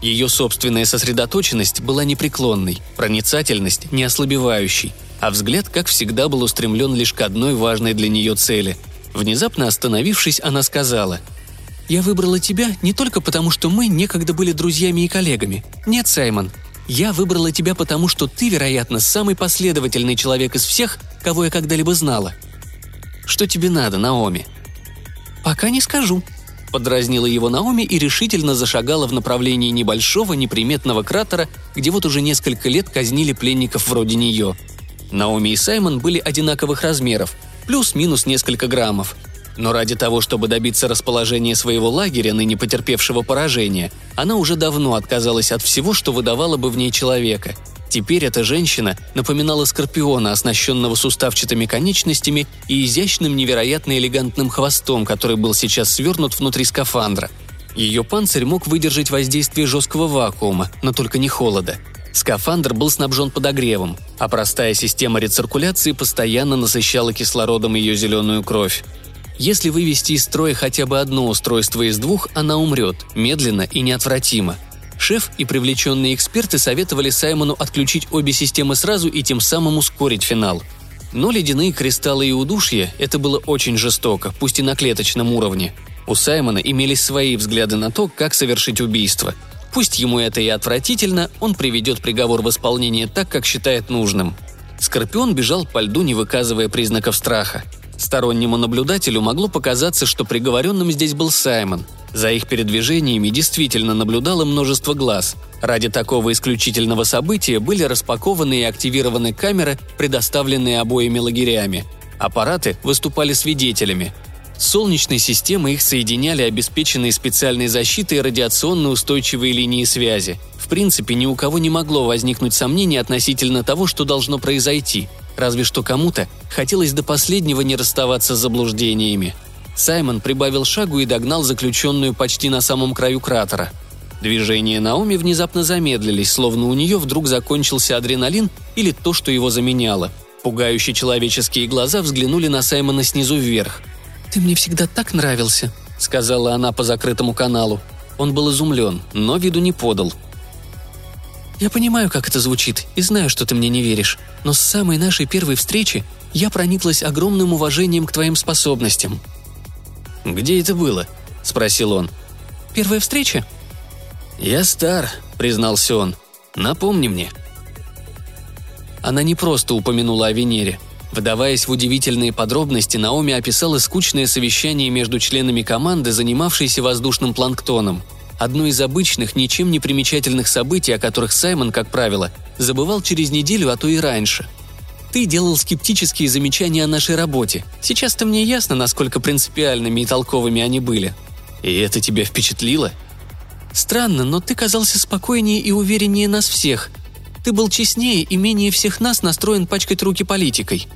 Ее 0.00 0.28
собственная 0.28 0.84
сосредоточенность 0.84 1.80
была 1.80 2.04
непреклонной, 2.04 2.80
проницательность 2.96 3.90
неослабевающей, 3.92 4.92
а 5.20 5.30
взгляд, 5.30 5.68
как 5.68 5.86
всегда, 5.86 6.28
был 6.28 6.42
устремлен 6.42 6.94
лишь 6.94 7.12
к 7.12 7.20
одной 7.22 7.54
важной 7.54 7.94
для 7.94 8.08
нее 8.08 8.34
цели. 8.34 8.76
Внезапно 9.12 9.66
остановившись, 9.66 10.40
она 10.42 10.62
сказала– 10.62 11.20
«Я 11.88 12.00
выбрала 12.00 12.40
тебя 12.40 12.74
не 12.82 12.92
только 12.92 13.20
потому, 13.20 13.50
что 13.50 13.68
мы 13.68 13.88
некогда 13.88 14.32
были 14.32 14.52
друзьями 14.52 15.02
и 15.02 15.08
коллегами. 15.08 15.64
Нет, 15.86 16.06
Саймон, 16.06 16.50
я 16.88 17.12
выбрала 17.12 17.52
тебя 17.52 17.74
потому, 17.74 18.08
что 18.08 18.26
ты, 18.26 18.48
вероятно, 18.48 19.00
самый 19.00 19.36
последовательный 19.36 20.16
человек 20.16 20.54
из 20.54 20.64
всех, 20.64 20.98
кого 21.22 21.44
я 21.44 21.50
когда-либо 21.50 21.94
знала. 21.94 22.34
Что 23.24 23.46
тебе 23.46 23.70
надо, 23.70 23.98
Наоми?» 23.98 24.46
«Пока 25.42 25.70
не 25.70 25.80
скажу»,— 25.80 26.22
подразнила 26.72 27.26
его 27.26 27.48
Наоми 27.48 27.82
и 27.82 27.98
решительно 27.98 28.54
зашагала 28.54 29.06
в 29.06 29.12
направлении 29.12 29.70
небольшого 29.70 30.34
неприметного 30.34 31.02
кратера, 31.02 31.48
где 31.74 31.90
вот 31.90 32.04
уже 32.06 32.20
несколько 32.20 32.68
лет 32.68 32.88
казнили 32.88 33.32
пленников 33.32 33.88
вроде 33.88 34.16
нее. 34.16 34.56
Наоми 35.10 35.50
и 35.50 35.56
Саймон 35.56 36.00
были 36.00 36.18
одинаковых 36.18 36.82
размеров, 36.82 37.34
плюс-минус 37.66 38.26
несколько 38.26 38.66
граммов— 38.66 39.16
но 39.56 39.72
ради 39.72 39.94
того, 39.94 40.20
чтобы 40.20 40.48
добиться 40.48 40.88
расположения 40.88 41.54
своего 41.54 41.90
лагеря, 41.90 42.32
ныне 42.34 42.56
потерпевшего 42.56 43.22
поражение, 43.22 43.92
она 44.16 44.36
уже 44.36 44.56
давно 44.56 44.94
отказалась 44.94 45.52
от 45.52 45.62
всего, 45.62 45.94
что 45.94 46.12
выдавало 46.12 46.56
бы 46.56 46.70
в 46.70 46.76
ней 46.76 46.90
человека. 46.90 47.54
Теперь 47.88 48.24
эта 48.24 48.42
женщина 48.42 48.98
напоминала 49.14 49.64
скорпиона, 49.66 50.32
оснащенного 50.32 50.96
суставчатыми 50.96 51.66
конечностями 51.66 52.46
и 52.66 52.84
изящным 52.84 53.36
невероятно 53.36 53.96
элегантным 53.96 54.50
хвостом, 54.50 55.04
который 55.04 55.36
был 55.36 55.54
сейчас 55.54 55.90
свернут 55.90 56.38
внутри 56.38 56.64
скафандра. 56.64 57.30
Ее 57.76 58.02
панцирь 58.02 58.44
мог 58.44 58.66
выдержать 58.66 59.10
воздействие 59.10 59.66
жесткого 59.66 60.08
вакуума, 60.08 60.70
но 60.82 60.92
только 60.92 61.18
не 61.18 61.28
холода. 61.28 61.76
Скафандр 62.12 62.74
был 62.74 62.90
снабжен 62.90 63.30
подогревом, 63.30 63.96
а 64.18 64.28
простая 64.28 64.74
система 64.74 65.18
рециркуляции 65.18 65.92
постоянно 65.92 66.56
насыщала 66.56 67.12
кислородом 67.12 67.74
ее 67.74 67.96
зеленую 67.96 68.44
кровь. 68.44 68.84
Если 69.38 69.68
вывести 69.68 70.12
из 70.12 70.24
строя 70.24 70.54
хотя 70.54 70.86
бы 70.86 71.00
одно 71.00 71.26
устройство 71.26 71.82
из 71.82 71.98
двух, 71.98 72.28
она 72.34 72.56
умрет, 72.56 72.96
медленно 73.14 73.62
и 73.62 73.80
неотвратимо. 73.80 74.56
Шеф 74.98 75.30
и 75.38 75.44
привлеченные 75.44 76.14
эксперты 76.14 76.58
советовали 76.58 77.10
Саймону 77.10 77.54
отключить 77.58 78.06
обе 78.12 78.32
системы 78.32 78.76
сразу 78.76 79.08
и 79.08 79.22
тем 79.22 79.40
самым 79.40 79.76
ускорить 79.76 80.22
финал. 80.22 80.62
Но 81.12 81.30
ледяные 81.30 81.72
кристаллы 81.72 82.26
и 82.26 82.32
удушье– 82.32 82.92
это 82.98 83.18
было 83.18 83.38
очень 83.38 83.76
жестоко, 83.76 84.32
пусть 84.38 84.60
и 84.60 84.62
на 84.62 84.76
клеточном 84.76 85.32
уровне. 85.32 85.74
У 86.06 86.14
Саймона 86.14 86.58
имелись 86.58 87.02
свои 87.02 87.36
взгляды 87.36 87.76
на 87.76 87.90
то, 87.90 88.08
как 88.08 88.34
совершить 88.34 88.80
убийство. 88.80 89.34
Пусть 89.72 89.98
ему 89.98 90.20
это 90.20 90.40
и 90.40 90.48
отвратительно, 90.48 91.30
он 91.40 91.54
приведет 91.54 92.00
приговор 92.00 92.42
в 92.42 92.48
исполнение 92.48 93.08
так, 93.08 93.28
как 93.28 93.44
считает 93.44 93.90
нужным. 93.90 94.36
Скорпион 94.78 95.34
бежал 95.34 95.66
по 95.66 95.80
льду, 95.80 96.02
не 96.02 96.14
выказывая 96.14 96.68
признаков 96.68 97.16
страха. 97.16 97.64
Стороннему 97.96 98.56
наблюдателю 98.56 99.20
могло 99.20 99.48
показаться, 99.48 100.06
что 100.06 100.24
приговоренным 100.24 100.90
здесь 100.90 101.14
был 101.14 101.30
Саймон. 101.30 101.84
За 102.12 102.30
их 102.30 102.46
передвижениями 102.46 103.28
действительно 103.28 103.94
наблюдало 103.94 104.44
множество 104.44 104.94
глаз. 104.94 105.36
Ради 105.60 105.88
такого 105.88 106.32
исключительного 106.32 107.04
события 107.04 107.58
были 107.58 107.82
распакованы 107.82 108.60
и 108.60 108.64
активированы 108.64 109.32
камеры, 109.32 109.78
предоставленные 109.98 110.80
обоими 110.80 111.18
лагерями. 111.18 111.84
Аппараты 112.18 112.76
выступали 112.82 113.32
свидетелями. 113.32 114.14
С 114.56 114.68
Солнечной 114.68 115.18
системы 115.18 115.72
их 115.72 115.82
соединяли 115.82 116.42
обеспеченные 116.42 117.10
специальной 117.10 117.66
защитой 117.66 118.20
радиационно 118.20 118.90
устойчивые 118.90 119.52
линии 119.52 119.84
связи. 119.84 120.38
В 120.56 120.68
принципе, 120.68 121.16
ни 121.16 121.26
у 121.26 121.34
кого 121.34 121.58
не 121.58 121.70
могло 121.70 122.06
возникнуть 122.06 122.54
сомнений 122.54 122.96
относительно 122.96 123.64
того, 123.64 123.88
что 123.88 124.04
должно 124.04 124.38
произойти– 124.38 125.08
Разве 125.36 125.64
что 125.64 125.82
кому-то 125.82 126.28
хотелось 126.48 126.92
до 126.92 127.02
последнего 127.02 127.60
не 127.60 127.76
расставаться 127.76 128.36
с 128.36 128.38
заблуждениями. 128.38 129.34
Саймон 129.76 130.20
прибавил 130.20 130.64
шагу 130.64 131.00
и 131.00 131.06
догнал 131.06 131.42
заключенную 131.42 132.14
почти 132.14 132.48
на 132.48 132.60
самом 132.60 132.94
краю 132.94 133.20
кратера. 133.20 133.70
Движения 134.20 134.80
Наоми 134.80 135.16
внезапно 135.16 135.64
замедлились, 135.64 136.32
словно 136.32 136.66
у 136.66 136.74
нее 136.74 136.98
вдруг 136.98 137.26
закончился 137.26 137.96
адреналин 137.96 138.48
или 138.76 138.92
то, 138.92 139.12
что 139.12 139.30
его 139.30 139.50
заменяло. 139.50 140.12
Пугающие 140.44 140.94
человеческие 140.94 141.66
глаза 141.66 142.02
взглянули 142.02 142.48
на 142.48 142.62
Саймона 142.62 143.02
снизу 143.02 143.36
вверх. 143.36 143.82
«Ты 144.32 144.40
мне 144.40 144.54
всегда 144.54 144.86
так 144.86 145.12
нравился»,— 145.14 145.72
сказала 145.98 146.54
она 146.54 146.72
по 146.72 146.84
закрытому 146.84 147.34
каналу. 147.34 147.80
Он 148.16 148.32
был 148.32 148.50
изумлен, 148.52 149.02
но 149.12 149.36
виду 149.36 149.58
не 149.58 149.72
подал— 149.72 150.12
я 151.60 151.70
понимаю, 151.70 152.10
как 152.10 152.28
это 152.28 152.40
звучит, 152.40 152.86
и 152.96 153.02
знаю, 153.02 153.30
что 153.30 153.46
ты 153.46 153.54
мне 153.54 153.68
не 153.68 153.82
веришь, 153.82 154.18
но 154.42 154.52
с 154.52 154.60
самой 154.60 154.98
нашей 154.98 155.26
первой 155.26 155.54
встречи 155.54 156.04
я 156.32 156.50
прониклась 156.50 157.02
огромным 157.02 157.52
уважением 157.52 158.06
к 158.06 158.12
твоим 158.12 158.36
способностям». 158.36 159.20
«Где 160.24 160.60
это 160.60 160.74
было?»– 160.74 161.06
спросил 161.42 161.92
он. 161.92 162.10
«Первая 162.74 162.98
встреча?» 162.98 163.46
«Я 164.38 164.64
стар»,– 164.64 165.10
признался 165.38 165.96
он. 165.96 166.16
«Напомни 166.56 167.08
мне». 167.08 167.30
Она 169.02 169.22
не 169.22 169.34
просто 169.34 169.74
упомянула 169.74 170.28
о 170.28 170.32
Венере. 170.32 170.80
Вдаваясь 171.12 171.68
в 171.68 171.70
удивительные 171.70 172.32
подробности, 172.32 172.96
Наоми 172.96 173.34
описала 173.34 173.78
скучное 173.78 174.26
совещание 174.26 174.90
между 174.90 175.20
членами 175.20 175.62
команды, 175.62 176.10
занимавшейся 176.10 176.82
воздушным 176.82 177.34
планктоном– 177.34 178.02
Одно 178.38 178.66
из 178.66 178.80
обычных, 178.80 179.36
ничем 179.36 179.70
не 179.70 179.80
примечательных 179.80 180.48
событий, 180.48 180.92
о 180.92 180.98
которых 180.98 181.32
Саймон, 181.32 181.70
как 181.70 181.90
правило, 181.90 182.32
забывал 182.58 183.00
через 183.00 183.30
неделю, 183.30 183.70
а 183.70 183.76
то 183.76 183.88
и 183.88 183.98
раньше. 183.98 184.48
Ты 185.12 185.26
делал 185.26 185.56
скептические 185.56 186.28
замечания 186.28 186.82
о 186.82 186.88
нашей 186.88 187.14
работе. 187.14 187.64
Сейчас-то 187.80 188.26
мне 188.26 188.42
ясно, 188.42 188.74
насколько 188.74 189.20
принципиальными 189.20 190.00
и 190.00 190.06
толковыми 190.06 190.60
они 190.60 190.80
были. 190.80 191.14
И 191.62 191.72
это 191.72 192.00
тебя 192.00 192.24
впечатлило? 192.24 192.90
Странно, 193.72 194.24
но 194.24 194.40
ты 194.40 194.54
казался 194.54 194.98
спокойнее 194.98 195.60
и 195.60 195.70
увереннее 195.70 196.28
нас 196.28 196.48
всех. 196.48 196.90
Ты 197.44 197.52
был 197.52 197.68
честнее 197.68 198.22
и 198.22 198.36
менее 198.36 198.70
всех 198.70 199.00
нас 199.00 199.22
настроен 199.22 199.66
пачкать 199.66 200.02
руки 200.02 200.24
политикой. 200.24 200.88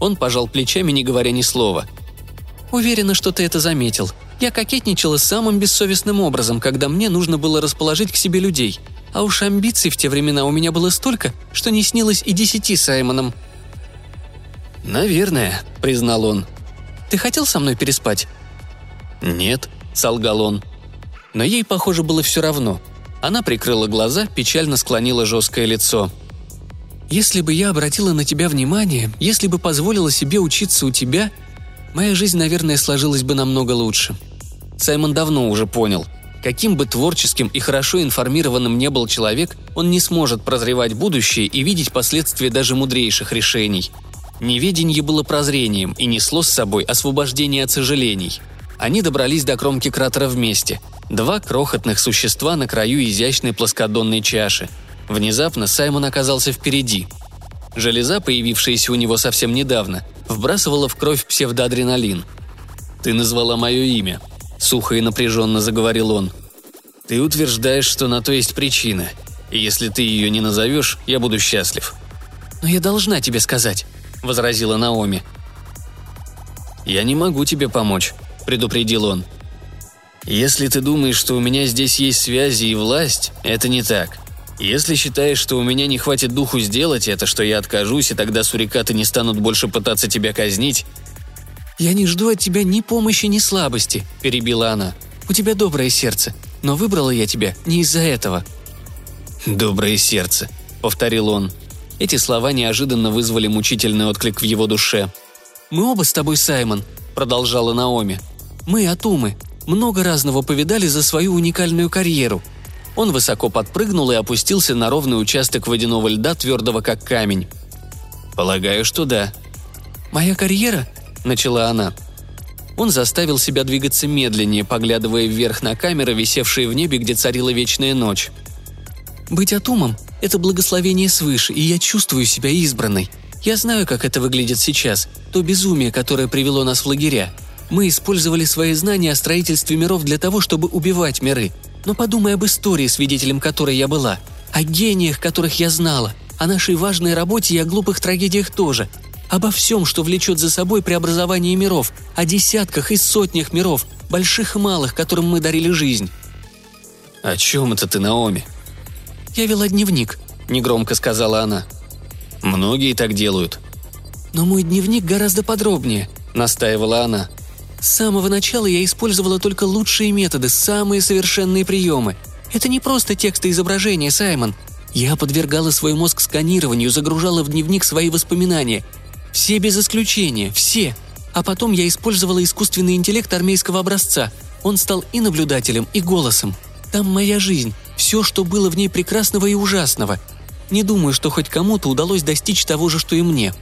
Он 0.00 0.16
пожал 0.16 0.48
плечами, 0.48 0.92
не 0.92 1.04
говоря 1.04 1.30
ни 1.30 1.42
слова. 1.42 1.86
Уверена, 2.70 3.14
что 3.14 3.32
ты 3.32 3.44
это 3.44 3.60
заметил. 3.60 4.10
Я 4.40 4.52
кокетничала 4.52 5.16
самым 5.16 5.58
бессовестным 5.58 6.20
образом, 6.20 6.60
когда 6.60 6.88
мне 6.88 7.08
нужно 7.08 7.38
было 7.38 7.60
расположить 7.60 8.12
к 8.12 8.16
себе 8.16 8.38
людей. 8.38 8.78
А 9.12 9.22
уж 9.22 9.42
амбиций 9.42 9.90
в 9.90 9.96
те 9.96 10.08
времена 10.08 10.44
у 10.44 10.50
меня 10.52 10.70
было 10.70 10.90
столько, 10.90 11.32
что 11.52 11.70
не 11.70 11.82
снилось 11.82 12.22
и 12.24 12.32
десяти 12.32 12.76
Саймоном». 12.76 13.34
«Наверное»,— 14.84 15.60
признал 15.82 16.24
он. 16.24 16.46
«Ты 17.10 17.18
хотел 17.18 17.46
со 17.46 17.58
мной 17.58 17.74
переспать?» 17.74 18.28
«Нет»,— 19.20 19.68
солгал 19.94 20.40
он. 20.40 20.62
Но 21.34 21.42
ей, 21.42 21.64
похоже, 21.64 22.02
было 22.02 22.22
все 22.22 22.40
равно. 22.40 22.80
Она 23.20 23.42
прикрыла 23.42 23.88
глаза, 23.88 24.26
печально 24.26 24.76
склонила 24.76 25.26
жесткое 25.26 25.66
лицо. 25.66 26.10
«Если 27.10 27.40
бы 27.40 27.52
я 27.52 27.70
обратила 27.70 28.12
на 28.12 28.24
тебя 28.24 28.48
внимание, 28.48 29.10
если 29.18 29.48
бы 29.48 29.58
позволила 29.58 30.10
себе 30.10 30.38
учиться 30.38 30.86
у 30.86 30.90
тебя, 30.90 31.32
моя 31.94 32.14
жизнь, 32.14 32.38
наверное, 32.38 32.76
сложилась 32.76 33.24
бы 33.24 33.34
намного 33.34 33.72
лучше. 33.72 34.14
Саймон 34.78 35.12
давно 35.12 35.48
уже 35.50 35.66
понял. 35.66 36.06
Каким 36.42 36.76
бы 36.76 36.86
творческим 36.86 37.48
и 37.48 37.58
хорошо 37.58 38.00
информированным 38.00 38.78
не 38.78 38.90
был 38.90 39.06
человек, 39.06 39.56
он 39.74 39.90
не 39.90 40.00
сможет 40.00 40.42
прозревать 40.42 40.94
будущее 40.94 41.46
и 41.46 41.62
видеть 41.62 41.92
последствия 41.92 42.48
даже 42.48 42.74
мудрейших 42.76 43.32
решений. 43.32 43.90
Неведение 44.40 45.02
было 45.02 45.24
прозрением 45.24 45.94
и 45.98 46.06
несло 46.06 46.42
с 46.42 46.48
собой 46.48 46.84
освобождение 46.84 47.64
от 47.64 47.72
сожалений. 47.72 48.40
Они 48.78 49.02
добрались 49.02 49.44
до 49.44 49.56
кромки 49.56 49.90
кратера 49.90 50.28
вместе. 50.28 50.80
Два 51.10 51.40
крохотных 51.40 51.98
существа 51.98 52.54
на 52.54 52.68
краю 52.68 53.02
изящной 53.02 53.52
плоскодонной 53.52 54.22
чаши. 54.22 54.68
Внезапно 55.08 55.66
Саймон 55.66 56.04
оказался 56.04 56.52
впереди. 56.52 57.08
Железа, 57.74 58.20
появившаяся 58.20 58.92
у 58.92 58.94
него 58.94 59.16
совсем 59.16 59.52
недавно, 59.52 60.06
вбрасывала 60.28 60.88
в 60.88 60.94
кровь 60.94 61.26
псевдоадреналин. 61.26 62.24
«Ты 63.02 63.14
назвала 63.14 63.56
мое 63.56 63.82
имя»,— 63.84 64.20
сухо 64.58 64.96
и 64.96 65.00
напряженно 65.00 65.60
заговорил 65.60 66.10
он. 66.10 66.32
«Ты 67.06 67.22
утверждаешь, 67.22 67.86
что 67.86 68.08
на 68.08 68.20
то 68.20 68.32
есть 68.32 68.54
причина. 68.54 69.08
И 69.50 69.58
если 69.58 69.88
ты 69.88 70.02
ее 70.02 70.28
не 70.30 70.40
назовешь, 70.40 70.98
я 71.06 71.20
буду 71.20 71.38
счастлив». 71.38 71.94
«Но 72.62 72.68
я 72.68 72.80
должна 72.80 73.20
тебе 73.20 73.40
сказать»,— 73.40 73.86
возразила 74.22 74.76
Наоми. 74.76 75.22
«Я 76.84 77.02
не 77.04 77.14
могу 77.14 77.44
тебе 77.44 77.68
помочь»,— 77.68 78.14
предупредил 78.46 79.04
он. 79.04 79.24
«Если 80.24 80.68
ты 80.68 80.80
думаешь, 80.80 81.16
что 81.16 81.34
у 81.34 81.40
меня 81.40 81.64
здесь 81.66 81.98
есть 81.98 82.20
связи 82.20 82.66
и 82.66 82.74
власть, 82.74 83.32
это 83.44 83.68
не 83.68 83.82
так. 83.82 84.18
Если 84.58 84.96
считаешь, 84.96 85.38
что 85.38 85.56
у 85.56 85.62
меня 85.62 85.86
не 85.86 85.98
хватит 85.98 86.34
духу 86.34 86.58
сделать 86.58 87.06
это, 87.06 87.26
что 87.26 87.44
я 87.44 87.58
откажусь, 87.58 88.10
и 88.10 88.14
тогда 88.14 88.42
сурикаты 88.42 88.92
не 88.92 89.04
станут 89.04 89.38
больше 89.38 89.68
пытаться 89.68 90.08
тебя 90.08 90.32
казнить, 90.32 90.84
«Я 91.78 91.92
не 91.92 92.06
жду 92.06 92.30
от 92.30 92.40
тебя 92.40 92.64
ни 92.64 92.80
помощи, 92.80 93.26
ни 93.26 93.38
слабости»,– 93.38 94.04
перебила 94.22 94.72
она. 94.72 94.94
«У 95.28 95.32
тебя 95.32 95.54
доброе 95.54 95.90
сердце, 95.90 96.34
но 96.62 96.74
выбрала 96.74 97.10
я 97.10 97.26
тебя 97.26 97.54
не 97.66 97.82
из-за 97.82 98.00
этого». 98.00 98.44
«Доброе 99.46 99.96
сердце»,– 99.96 100.48
повторил 100.82 101.28
он. 101.28 101.52
Эти 102.00 102.16
слова 102.16 102.50
неожиданно 102.50 103.10
вызвали 103.10 103.46
мучительный 103.46 104.06
отклик 104.06 104.40
в 104.40 104.44
его 104.44 104.66
душе. 104.66 105.08
«Мы 105.70 105.88
оба 105.88 106.02
с 106.02 106.12
тобой, 106.12 106.36
Саймон»,– 106.36 106.82
продолжала 107.14 107.72
Наоми. 107.72 108.20
«Мы 108.66 108.88
Атумы. 108.88 109.36
Много 109.66 110.02
разного 110.02 110.42
повидали 110.42 110.88
за 110.88 111.04
свою 111.04 111.34
уникальную 111.34 111.88
карьеру». 111.90 112.42
Он 112.96 113.12
высоко 113.12 113.50
подпрыгнул 113.50 114.10
и 114.10 114.16
опустился 114.16 114.74
на 114.74 114.90
ровный 114.90 115.20
участок 115.20 115.68
водяного 115.68 116.08
льда, 116.08 116.34
твердого 116.34 116.80
как 116.80 117.04
камень. 117.04 117.46
«Полагаю, 118.34 118.84
что 118.84 119.04
да». 119.04 119.32
«Моя 120.10 120.34
карьера– 120.34 120.88
начала 121.24 121.68
она. 121.68 121.92
Он 122.76 122.90
заставил 122.90 123.38
себя 123.38 123.64
двигаться 123.64 124.06
медленнее, 124.06 124.64
поглядывая 124.64 125.26
вверх 125.26 125.62
на 125.62 125.74
камеры, 125.74 126.14
висевшие 126.14 126.68
в 126.68 126.74
небе, 126.74 126.98
где 126.98 127.14
царила 127.14 127.50
вечная 127.50 127.92
ночь. 127.92 128.30
«Быть 129.30 129.52
атумом– 129.52 129.96
это 130.22 130.38
благословение 130.38 131.08
свыше, 131.08 131.52
и 131.52 131.60
я 131.60 131.78
чувствую 131.78 132.24
себя 132.24 132.50
избранной. 132.50 133.10
Я 133.42 133.56
знаю, 133.56 133.86
как 133.86 134.04
это 134.04 134.20
выглядит 134.20 134.58
сейчас, 134.58 135.08
то 135.32 135.42
безумие, 135.42 135.92
которое 135.92 136.28
привело 136.28 136.64
нас 136.64 136.80
в 136.80 136.86
лагеря. 136.86 137.32
Мы 137.70 137.88
использовали 137.88 138.44
свои 138.44 138.74
знания 138.74 139.12
о 139.12 139.16
строительстве 139.16 139.76
миров 139.76 140.04
для 140.04 140.18
того, 140.18 140.40
чтобы 140.40 140.68
убивать 140.68 141.20
миры. 141.20 141.52
Но 141.84 141.94
подумай 141.94 142.34
об 142.34 142.44
истории, 142.44 142.86
свидетелем 142.86 143.40
которой 143.40 143.76
я 143.76 143.88
была, 143.88 144.18
о 144.52 144.62
гениях, 144.62 145.20
которых 145.20 145.58
я 145.60 145.68
знала, 145.68 146.14
о 146.38 146.46
нашей 146.46 146.76
важной 146.76 147.14
работе 147.14 147.54
и 147.54 147.58
о 147.58 147.64
глупых 147.64 148.00
трагедиях 148.00 148.50
тоже, 148.50 148.88
Обо 149.28 149.50
всем, 149.50 149.84
что 149.84 150.02
влечет 150.02 150.38
за 150.38 150.50
собой 150.50 150.82
преобразование 150.82 151.54
миров, 151.54 151.92
о 152.16 152.24
десятках 152.24 152.90
и 152.90 152.96
сотнях 152.96 153.52
миров, 153.52 153.86
больших 154.08 154.56
и 154.56 154.58
малых, 154.58 154.94
которым 154.94 155.26
мы 155.26 155.40
дарили 155.40 155.70
жизнь. 155.70 156.10
«О 157.22 157.36
чем 157.36 157.72
это 157.72 157.86
ты, 157.86 157.98
Наоми?» 157.98 158.46
«Я 159.34 159.46
вела 159.46 159.68
дневник»,— 159.68 160.18
негромко 160.48 160.94
сказала 160.94 161.42
она. 161.42 161.66
«Многие 162.42 162.94
так 162.94 163.12
делают». 163.12 163.58
«Но 164.32 164.46
мой 164.46 164.62
дневник 164.62 165.04
гораздо 165.04 165.42
подробнее»,— 165.42 166.08
настаивала 166.34 167.04
она. 167.04 167.28
«С 167.80 167.88
самого 167.88 168.28
начала 168.28 168.66
я 168.66 168.84
использовала 168.84 169.38
только 169.38 169.64
лучшие 169.64 170.12
методы, 170.12 170.48
самые 170.48 171.02
совершенные 171.02 171.64
приемы. 171.64 172.16
Это 172.52 172.68
не 172.68 172.80
просто 172.80 173.14
текст 173.14 173.44
и 173.44 173.50
изображение, 173.50 174.10
Саймон. 174.10 174.54
Я 174.94 175.16
подвергала 175.16 175.70
свой 175.70 175.94
мозг 175.94 176.20
сканированию, 176.20 176.90
загружала 176.90 177.42
в 177.42 177.48
дневник 177.48 177.84
свои 177.84 178.10
воспоминания, 178.10 178.84
все 179.38 179.58
без 179.58 179.78
исключения, 179.78 180.50
все. 180.50 180.96
А 181.32 181.44
потом 181.44 181.70
я 181.70 181.86
использовала 181.86 182.42
искусственный 182.42 182.96
интеллект 182.96 183.32
армейского 183.32 183.78
образца. 183.78 184.32
Он 184.64 184.76
стал 184.76 185.04
и 185.12 185.20
наблюдателем, 185.20 185.86
и 185.92 186.00
голосом. 186.00 186.56
Там 186.90 187.06
моя 187.06 187.38
жизнь, 187.38 187.72
все, 187.96 188.24
что 188.24 188.44
было 188.44 188.68
в 188.68 188.76
ней 188.76 188.88
прекрасного 188.88 189.46
и 189.46 189.54
ужасного. 189.54 190.18
Не 190.70 190.82
думаю, 190.82 191.12
что 191.12 191.30
хоть 191.30 191.48
кому-то 191.48 191.88
удалось 191.88 192.24
достичь 192.24 192.64
того 192.64 192.88
же, 192.88 192.98
что 192.98 193.14
и 193.14 193.22
мне. 193.22 193.54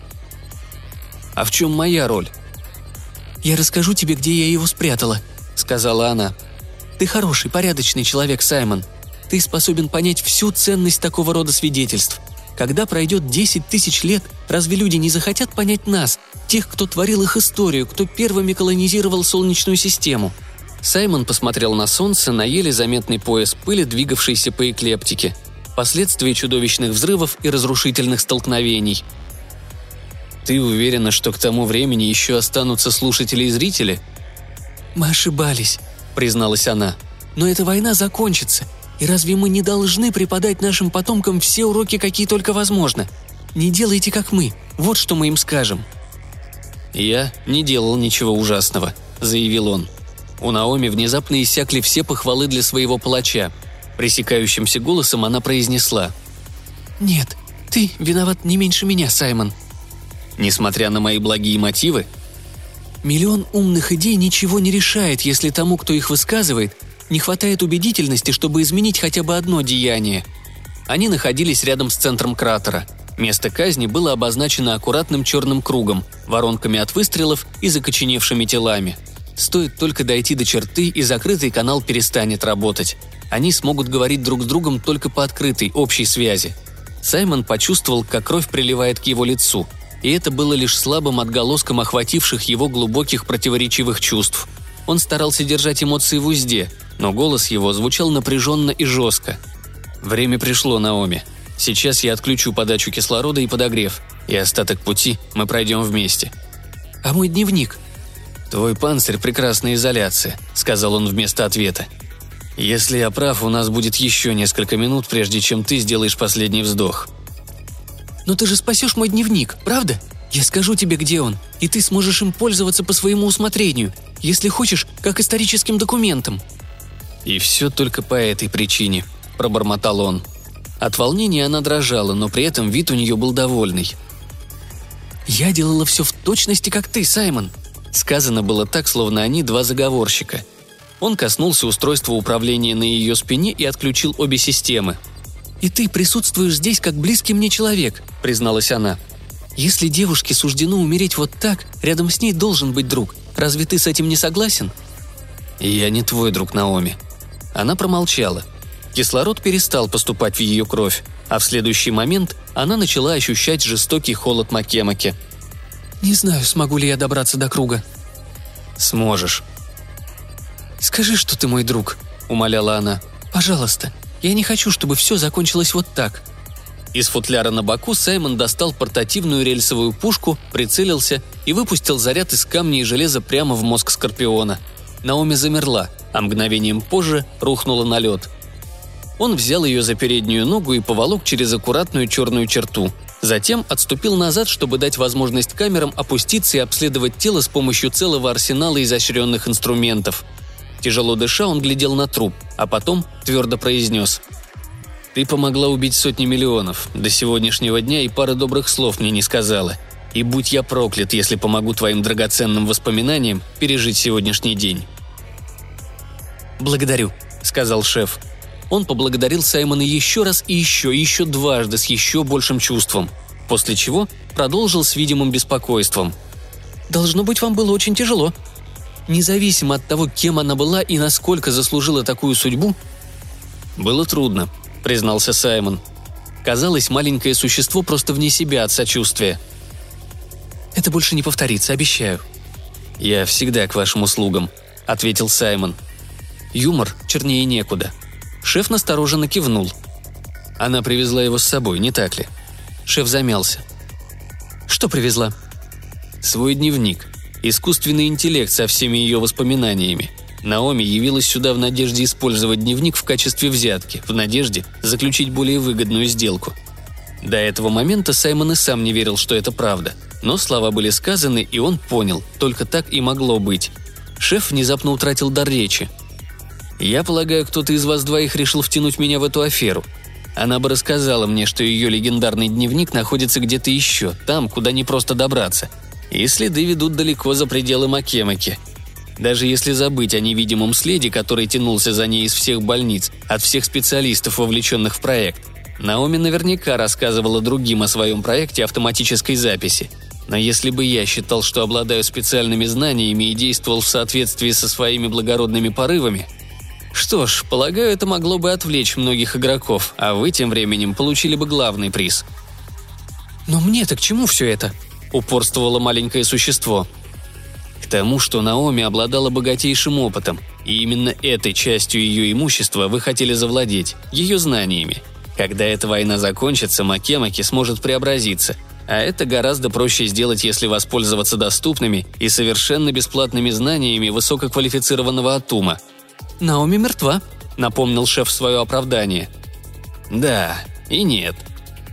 А 1.34 1.44
в 1.44 1.50
чем 1.50 1.72
моя 1.72 2.08
роль? 2.08 2.30
Я 3.44 3.54
расскажу 3.54 3.92
тебе, 3.92 4.14
где 4.14 4.32
я 4.32 4.48
его 4.48 4.66
спрятала, 4.66 5.20
сказала 5.56 6.08
она. 6.08 6.34
Ты 6.98 7.06
хороший, 7.06 7.50
порядочный 7.50 8.02
человек, 8.02 8.40
Саймон. 8.40 8.82
Ты 9.28 9.38
способен 9.42 9.90
понять 9.90 10.22
всю 10.22 10.52
ценность 10.52 11.02
такого 11.02 11.34
рода 11.34 11.52
свидетельств– 11.52 12.18
когда 12.56 12.86
пройдет 12.86 13.28
10 13.28 13.66
тысяч 13.68 14.02
лет, 14.02 14.22
разве 14.48 14.76
люди 14.76 14.96
не 14.96 15.10
захотят 15.10 15.50
понять 15.50 15.86
нас, 15.86 16.18
тех, 16.48 16.68
кто 16.68 16.86
творил 16.86 17.22
их 17.22 17.36
историю, 17.36 17.86
кто 17.86 18.06
первыми 18.06 18.52
колонизировал 18.52 19.22
Солнечную 19.24 19.76
систему?» 19.76 20.32
Саймон 20.80 21.24
посмотрел 21.24 21.74
на 21.74 21.86
солнце, 21.86 22.32
на 22.32 22.44
еле 22.44 22.72
заметный 22.72 23.18
пояс 23.18 23.54
пыли, 23.54 23.84
двигавшийся 23.84 24.52
по 24.52 24.70
эклептике. 24.70 25.34
Последствия 25.76 26.32
чудовищных 26.32 26.92
взрывов 26.92 27.36
и 27.42 27.50
разрушительных 27.50 28.20
столкновений. 28.20 29.04
«Ты 30.44 30.62
уверена, 30.62 31.10
что 31.10 31.32
к 31.32 31.38
тому 31.38 31.64
времени 31.64 32.04
еще 32.04 32.38
останутся 32.38 32.90
слушатели 32.90 33.44
и 33.44 33.50
зрители?» 33.50 34.00
«Мы 34.94 35.08
ошибались»,— 35.08 35.80
призналась 36.14 36.68
она. 36.68 36.94
«Но 37.34 37.48
эта 37.48 37.64
война 37.64 37.94
закончится, 37.94 38.64
и 38.98 39.06
разве 39.06 39.36
мы 39.36 39.48
не 39.48 39.62
должны 39.62 40.12
преподать 40.12 40.62
нашим 40.62 40.90
потомкам 40.90 41.40
все 41.40 41.64
уроки, 41.64 41.98
какие 41.98 42.26
только 42.26 42.52
возможно? 42.52 43.06
Не 43.54 43.70
делайте, 43.70 44.10
как 44.10 44.32
мы. 44.32 44.52
Вот 44.78 44.96
что 44.96 45.14
мы 45.14 45.28
им 45.28 45.36
скажем». 45.36 45.84
«Я 46.92 47.32
не 47.46 47.62
делал 47.62 47.96
ничего 47.96 48.32
ужасного»,— 48.32 48.94
заявил 49.20 49.68
он. 49.68 49.88
У 50.40 50.50
Наоми 50.50 50.88
внезапно 50.88 51.42
иссякли 51.42 51.80
все 51.80 52.04
похвалы 52.04 52.46
для 52.46 52.62
своего 52.62 52.98
палача. 52.98 53.52
Пресекающимся 53.98 54.80
голосом 54.80 55.24
она 55.24 55.40
произнесла. 55.40 56.12
«Нет, 57.00 57.36
ты 57.70 57.90
виноват 57.98 58.44
не 58.44 58.56
меньше 58.56 58.86
меня, 58.86 59.10
Саймон». 59.10 59.52
«Несмотря 60.38 60.90
на 60.90 61.00
мои 61.00 61.18
благие 61.18 61.58
мотивы?» 61.58 62.06
«Миллион 63.02 63.46
умных 63.52 63.92
идей 63.92 64.16
ничего 64.16 64.58
не 64.58 64.70
решает, 64.70 65.22
если 65.22 65.50
тому, 65.50 65.76
кто 65.76 65.92
их 65.92 66.10
высказывает, 66.10 66.76
не 67.10 67.18
хватает 67.18 67.62
убедительности, 67.62 68.30
чтобы 68.30 68.62
изменить 68.62 68.98
хотя 68.98 69.22
бы 69.22 69.36
одно 69.36 69.60
деяние. 69.62 70.24
Они 70.86 71.08
находились 71.08 71.64
рядом 71.64 71.90
с 71.90 71.96
центром 71.96 72.34
кратера. 72.34 72.86
Место 73.18 73.50
казни 73.50 73.86
было 73.86 74.12
обозначено 74.12 74.74
аккуратным 74.74 75.24
черным 75.24 75.62
кругом, 75.62 76.04
воронками 76.26 76.78
от 76.78 76.94
выстрелов 76.94 77.46
и 77.60 77.68
закоченевшими 77.68 78.44
телами. 78.44 78.96
Стоит 79.36 79.76
только 79.76 80.04
дойти 80.04 80.34
до 80.34 80.44
черты, 80.44 80.88
и 80.88 81.02
закрытый 81.02 81.50
канал 81.50 81.82
перестанет 81.82 82.44
работать. 82.44 82.96
Они 83.30 83.52
смогут 83.52 83.88
говорить 83.88 84.22
друг 84.22 84.42
с 84.42 84.46
другом 84.46 84.80
только 84.80 85.10
по 85.10 85.24
открытой, 85.24 85.72
общей 85.74 86.04
связи. 86.04 86.54
Саймон 87.02 87.44
почувствовал, 87.44 88.04
как 88.04 88.24
кровь 88.24 88.48
приливает 88.48 89.00
к 89.00 89.04
его 89.04 89.24
лицу, 89.24 89.66
и 90.02 90.10
это 90.10 90.30
было 90.30 90.54
лишь 90.54 90.78
слабым 90.78 91.20
отголоском 91.20 91.80
охвативших 91.80 92.42
его 92.44 92.68
глубоких 92.68 93.26
противоречивых 93.26 94.00
чувств. 94.00 94.48
Он 94.86 94.98
старался 94.98 95.44
держать 95.44 95.82
эмоции 95.82 96.18
в 96.18 96.26
узде, 96.26 96.70
но 96.98 97.12
голос 97.12 97.48
его 97.48 97.72
звучал 97.72 98.10
напряженно 98.10 98.70
и 98.70 98.84
жестко. 98.84 99.38
«Время 100.02 100.38
пришло, 100.38 100.78
Наоми. 100.78 101.24
Сейчас 101.58 102.04
я 102.04 102.12
отключу 102.12 102.52
подачу 102.52 102.90
кислорода 102.90 103.40
и 103.40 103.46
подогрев, 103.46 104.00
и 104.28 104.36
остаток 104.36 104.80
пути 104.80 105.18
мы 105.34 105.46
пройдем 105.46 105.82
вместе». 105.82 106.30
«А 107.02 107.12
мой 107.12 107.28
дневник?» 107.28 107.78
«Твой 108.50 108.76
панцирь– 108.76 109.18
прекрасная 109.22 109.74
изоляция»,– 109.74 110.38
сказал 110.54 110.94
он 110.94 111.08
вместо 111.08 111.44
ответа. 111.44 111.86
«Если 112.56 112.98
я 112.98 113.10
прав, 113.10 113.42
у 113.42 113.48
нас 113.48 113.68
будет 113.68 113.96
еще 113.96 114.34
несколько 114.34 114.76
минут, 114.76 115.08
прежде 115.08 115.40
чем 115.40 115.64
ты 115.64 115.78
сделаешь 115.78 116.16
последний 116.16 116.62
вздох». 116.62 117.08
«Но 118.24 118.34
ты 118.34 118.46
же 118.46 118.56
спасешь 118.56 118.96
мой 118.96 119.08
дневник, 119.08 119.56
правда? 119.64 120.00
Я 120.36 120.42
скажу 120.42 120.74
тебе, 120.74 120.98
где 120.98 121.22
он, 121.22 121.38
и 121.60 121.66
ты 121.66 121.80
сможешь 121.80 122.20
им 122.20 122.30
пользоваться 122.30 122.84
по 122.84 122.92
своему 122.92 123.26
усмотрению, 123.26 123.94
если 124.20 124.50
хочешь, 124.50 124.86
как 125.00 125.18
историческим 125.18 125.78
документом». 125.78 126.42
«И 127.24 127.38
все 127.38 127.70
только 127.70 128.02
по 128.02 128.16
этой 128.16 128.50
причине»,– 128.50 129.06
пробормотал 129.38 129.98
он. 129.98 130.22
От 130.78 130.98
волнения 130.98 131.46
она 131.46 131.62
дрожала, 131.62 132.12
но 132.12 132.28
при 132.28 132.44
этом 132.44 132.68
вид 132.68 132.90
у 132.90 132.94
нее 132.94 133.16
был 133.16 133.32
довольный. 133.32 133.90
«Я 135.26 135.52
делала 135.52 135.86
все 135.86 136.04
в 136.04 136.12
точности, 136.12 136.68
как 136.68 136.86
ты, 136.86 137.02
Саймон», 137.02 137.50
Сказано 137.90 138.42
было 138.42 138.66
так, 138.66 138.88
словно 138.88 139.22
они 139.22 139.42
два 139.42 139.64
заговорщика. 139.64 140.44
Он 141.00 141.16
коснулся 141.16 141.66
устройства 141.66 142.12
управления 142.12 142.74
на 142.74 142.82
ее 142.82 143.16
спине 143.16 143.52
и 143.52 143.64
отключил 143.64 144.14
обе 144.18 144.36
системы. 144.36 144.98
«И 145.62 145.70
ты 145.70 145.88
присутствуешь 145.88 146.56
здесь 146.56 146.78
как 146.78 146.92
близкий 146.94 147.32
мне 147.32 147.48
человек»,— 147.48 148.02
призналась 148.22 148.70
она. 148.70 148.98
«Если 149.56 149.88
девушке 149.88 150.34
суждено 150.34 150.76
умереть 150.78 151.16
вот 151.16 151.30
так, 151.32 151.64
рядом 151.82 152.10
с 152.10 152.20
ней 152.20 152.32
должен 152.32 152.72
быть 152.72 152.88
друг. 152.88 153.14
Разве 153.36 153.64
ты 153.64 153.78
с 153.78 153.86
этим 153.86 154.08
не 154.08 154.16
согласен?» 154.16 154.70
«Я 155.58 155.90
не 155.90 156.02
твой 156.02 156.30
друг, 156.30 156.54
Наоми». 156.54 156.96
Она 157.54 157.74
промолчала. 157.74 158.44
Кислород 158.94 159.42
перестал 159.42 159.88
поступать 159.88 160.36
в 160.36 160.40
ее 160.40 160.66
кровь, 160.66 161.02
а 161.28 161.38
в 161.38 161.44
следующий 161.44 161.90
момент 161.90 162.36
она 162.54 162.76
начала 162.76 163.14
ощущать 163.14 163.62
жестокий 163.62 164.14
холод 164.14 164.52
Макемаки– 164.52 165.14
«Не 166.02 166.14
знаю, 166.14 166.44
смогу 166.44 166.78
ли 166.78 166.88
я 166.88 166.96
добраться 166.96 167.36
до 167.36 167.48
круга». 167.48 167.82
«Сможешь». 168.76 169.42
«Скажи, 170.78 171.16
что 171.16 171.36
ты 171.38 171.48
мой 171.48 171.64
друг»,— 171.64 171.96
умоляла 172.28 172.76
она. 172.76 173.00
«Пожалуйста, 173.32 173.92
я 174.22 174.34
не 174.34 174.42
хочу, 174.42 174.70
чтобы 174.70 174.94
все 174.94 175.16
закончилось 175.16 175.74
вот 175.74 175.86
так». 175.94 176.22
Из 176.96 177.08
футляра 177.08 177.50
на 177.50 177.62
боку 177.62 177.92
Саймон 177.92 178.38
достал 178.38 178.72
портативную 178.72 179.44
рельсовую 179.44 179.92
пушку, 179.92 180.38
прицелился 180.50 181.22
и 181.44 181.52
выпустил 181.52 181.98
заряд 181.98 182.32
из 182.32 182.46
камня 182.46 182.80
и 182.80 182.84
железа 182.84 183.20
прямо 183.20 183.54
в 183.54 183.62
мозг 183.62 183.90
Скорпиона. 183.90 184.58
Наоми 185.04 185.34
замерла, 185.34 185.90
а 186.14 186.22
мгновением 186.22 186.80
позже 186.80 187.26
рухнула 187.38 187.84
на 187.84 187.98
лед. 187.98 188.30
Он 189.18 189.36
взял 189.36 189.66
ее 189.66 189.82
за 189.82 189.94
переднюю 189.94 190.46
ногу 190.46 190.72
и 190.72 190.80
поволок 190.80 191.22
через 191.22 191.52
аккуратную 191.52 192.08
черную 192.08 192.46
черту— 192.46 192.90
Затем 193.22 193.64
отступил 193.68 194.14
назад, 194.14 194.46
чтобы 194.46 194.78
дать 194.78 194.98
возможность 194.98 195.52
камерам 195.52 195.92
опуститься 195.96 196.58
и 196.58 196.60
обследовать 196.60 197.16
тело 197.16 197.40
с 197.40 197.48
помощью 197.48 197.90
целого 197.90 198.30
арсенала 198.30 198.80
изощренных 198.82 199.48
инструментов. 199.48 200.24
Тяжело 200.80 201.16
дыша, 201.16 201.46
он 201.46 201.60
глядел 201.60 201.94
на 201.94 202.06
труп, 202.06 202.34
а 202.56 202.66
потом 202.66 203.04
твердо 203.24 203.58
произнес. 203.58 204.20
«Ты 205.16 205.24
помогла 205.24 205.68
убить 205.68 205.94
сотни 205.94 206.26
миллионов. 206.26 206.90
До 206.92 207.08
сегодняшнего 207.08 207.80
дня 207.80 208.02
и 208.02 208.08
пары 208.08 208.34
добрых 208.34 208.68
слов 208.68 209.00
мне 209.00 209.10
не 209.10 209.22
сказала. 209.22 209.78
И 210.12 210.22
будь 210.22 210.52
я 210.52 210.62
проклят, 210.62 211.14
если 211.14 211.36
помогу 211.36 211.72
твоим 211.72 212.02
драгоценным 212.02 212.66
воспоминаниям 212.66 213.40
пережить 213.58 213.96
сегодняшний 213.96 214.54
день». 214.54 214.84
«Благодарю»,— 216.60 217.12
сказал 217.42 217.82
шеф. 217.82 218.18
Он 218.68 218.84
поблагодарил 218.84 219.42
Саймона 219.42 219.80
еще 219.80 220.22
раз 220.22 220.44
и 220.48 220.54
еще, 220.54 220.94
и 220.94 221.00
еще 221.00 221.24
дважды 221.24 221.78
с 221.78 221.86
еще 221.86 222.22
большим 222.22 222.58
чувством, 222.58 223.08
после 223.48 223.74
чего 223.74 224.08
продолжил 224.34 224.84
с 224.84 224.96
видимым 224.96 225.30
беспокойством. 225.30 226.12
«Должно 226.90 227.24
быть, 227.24 227.40
вам 227.40 227.54
было 227.54 227.72
очень 227.72 227.94
тяжело. 227.94 228.34
Независимо 229.08 229.76
от 229.76 229.86
того, 229.86 230.10
кем 230.14 230.38
она 230.38 230.56
была 230.56 230.82
и 230.82 230.98
насколько 230.98 231.52
заслужила 231.52 232.04
такую 232.04 232.34
судьбу...» 232.34 232.74
«Было 233.78 234.04
трудно»,— 234.04 234.50
признался 234.86 235.32
Саймон. 235.32 235.80
Казалось, 236.44 236.90
маленькое 236.90 237.34
существо 237.34 237.82
просто 237.82 238.12
вне 238.12 238.30
себя 238.30 238.62
от 238.62 238.70
сочувствия. 238.70 239.38
«Это 240.76 240.92
больше 240.92 241.16
не 241.16 241.24
повторится, 241.24 241.72
обещаю». 241.72 242.20
«Я 242.98 243.24
всегда 243.26 243.66
к 243.66 243.74
вашим 243.74 244.04
услугам»,— 244.04 244.48
ответил 244.86 245.28
Саймон. 245.28 245.74
Юмор 246.54 246.94
чернее 247.08 247.44
некуда— 247.44 247.92
Шеф 248.46 248.70
настороженно 248.70 249.26
кивнул. 249.26 249.72
Она 250.56 250.80
привезла 250.80 251.20
его 251.20 251.36
с 251.36 251.42
собой, 251.42 251.80
не 251.80 251.90
так 251.90 252.16
ли? 252.16 252.26
Шеф 252.84 253.08
замялся. 253.08 253.58
«Что 254.68 254.88
привезла?» 254.88 255.32
«Свой 256.22 256.54
дневник. 256.54 257.08
Искусственный 257.42 258.06
интеллект 258.06 258.52
со 258.52 258.68
всеми 258.68 258.98
ее 258.98 259.18
воспоминаниями. 259.18 260.12
Наоми 260.42 260.82
явилась 260.82 261.26
сюда 261.26 261.54
в 261.54 261.58
надежде 261.58 262.04
использовать 262.04 262.60
дневник 262.60 262.96
в 262.96 263.04
качестве 263.04 263.50
взятки, 263.50 264.02
в 264.06 264.12
надежде 264.12 264.64
заключить 264.82 265.30
более 265.30 265.58
выгодную 265.58 266.06
сделку. 266.06 266.52
До 267.22 267.36
этого 267.36 267.68
момента 267.68 268.12
Саймон 268.12 268.52
и 268.52 268.54
сам 268.54 268.84
не 268.84 268.92
верил, 268.92 269.16
что 269.16 269.34
это 269.34 269.50
правда. 269.50 269.94
Но 270.22 270.36
слова 270.36 270.70
были 270.70 270.90
сказаны, 270.90 271.46
и 271.50 271.58
он 271.58 271.78
понял, 271.78 272.22
только 272.38 272.64
так 272.64 272.92
и 272.92 273.00
могло 273.00 273.38
быть. 273.38 273.70
Шеф 274.18 274.50
внезапно 274.50 274.92
утратил 274.92 275.30
дар 275.30 275.48
речи– 275.48 275.88
я 276.78 277.04
полагаю, 277.04 277.46
кто-то 277.46 277.72
из 277.72 277.84
вас 277.84 278.04
двоих 278.04 278.36
решил 278.36 278.62
втянуть 278.62 278.98
меня 278.98 279.18
в 279.18 279.24
эту 279.24 279.40
аферу. 279.40 279.84
Она 280.34 280.58
бы 280.58 280.68
рассказала 280.68 281.26
мне, 281.26 281.46
что 281.46 281.64
ее 281.64 281.88
легендарный 281.88 282.48
дневник 282.48 282.92
находится 282.92 283.40
где-то 283.40 283.70
еще, 283.70 284.12
там, 284.26 284.50
куда 284.50 284.72
не 284.72 284.84
просто 284.84 285.14
добраться. 285.14 285.70
И 286.10 286.26
следы 286.26 286.64
ведут 286.64 286.94
далеко 286.94 287.32
за 287.32 287.46
пределы 287.46 287.88
Макемаки. 287.88 288.58
Даже 289.18 289.46
если 289.46 289.72
забыть 289.72 290.14
о 290.14 290.20
невидимом 290.20 290.74
следе, 290.74 291.10
который 291.10 291.46
тянулся 291.46 291.92
за 291.92 292.06
ней 292.06 292.24
из 292.24 292.34
всех 292.34 292.62
больниц, 292.62 293.10
от 293.28 293.42
всех 293.42 293.64
специалистов, 293.64 294.38
вовлеченных 294.38 294.96
в 294.96 295.00
проект, 295.00 295.42
Наоми 295.78 296.16
наверняка 296.16 296.76
рассказывала 296.76 297.40
другим 297.40 297.82
о 297.82 297.88
своем 297.88 298.22
проекте 298.22 298.64
автоматической 298.64 299.36
записи. 299.36 299.90
Но 300.28 300.36
если 300.36 300.70
бы 300.70 300.84
я 300.84 301.06
считал, 301.06 301.42
что 301.42 301.62
обладаю 301.62 302.02
специальными 302.02 302.64
знаниями 302.64 303.30
и 303.30 303.34
действовал 303.34 303.80
в 303.80 303.88
соответствии 303.88 304.50
со 304.50 304.68
своими 304.68 305.06
благородными 305.06 305.68
порывами, 305.68 306.26
что 306.92 307.26
ж, 307.26 307.44
полагаю, 307.48 307.92
это 307.92 308.06
могло 308.06 308.38
бы 308.38 308.52
отвлечь 308.52 308.96
многих 308.96 309.36
игроков, 309.36 309.94
а 309.98 310.14
вы 310.14 310.30
тем 310.30 310.48
временем 310.48 310.94
получили 310.94 311.36
бы 311.36 311.46
главный 311.46 311.90
приз. 311.90 312.24
«Но 313.46 313.60
мне-то 313.60 313.96
к 313.96 314.00
чему 314.00 314.26
все 314.26 314.48
это?»– 314.48 314.72
упорствовало 315.12 315.78
маленькое 315.78 316.24
существо. 316.24 316.86
К 317.86 317.88
тому, 317.88 318.18
что 318.18 318.42
Наоми 318.42 318.82
обладала 318.82 319.30
богатейшим 319.30 319.98
опытом, 319.98 320.40
и 320.64 320.82
именно 320.82 321.14
этой 321.22 321.52
частью 321.52 322.00
ее 322.00 322.32
имущества 322.32 322.88
вы 322.88 323.00
хотели 323.00 323.32
завладеть, 323.32 323.94
ее 324.12 324.38
знаниями. 324.38 325.02
Когда 325.36 325.64
эта 325.64 325.86
война 325.86 326.18
закончится, 326.18 326.82
Макемаки 326.82 327.42
сможет 327.42 327.80
преобразиться, 327.80 328.56
а 328.88 328.98
это 328.98 329.24
гораздо 329.24 329.70
проще 329.70 330.06
сделать, 330.06 330.44
если 330.44 330.66
воспользоваться 330.66 331.36
доступными 331.36 332.06
и 332.18 332.28
совершенно 332.28 332.90
бесплатными 332.90 333.50
знаниями 333.50 334.08
высококвалифицированного 334.08 335.36
Атума– 335.36 335.78
«Наоми 336.40 336.76
мертва»,— 336.76 337.22
напомнил 337.56 338.06
шеф 338.06 338.30
свое 338.30 338.60
оправдание. 338.60 339.28
«Да 340.10 340.58
и 340.90 341.02
нет. 341.02 341.34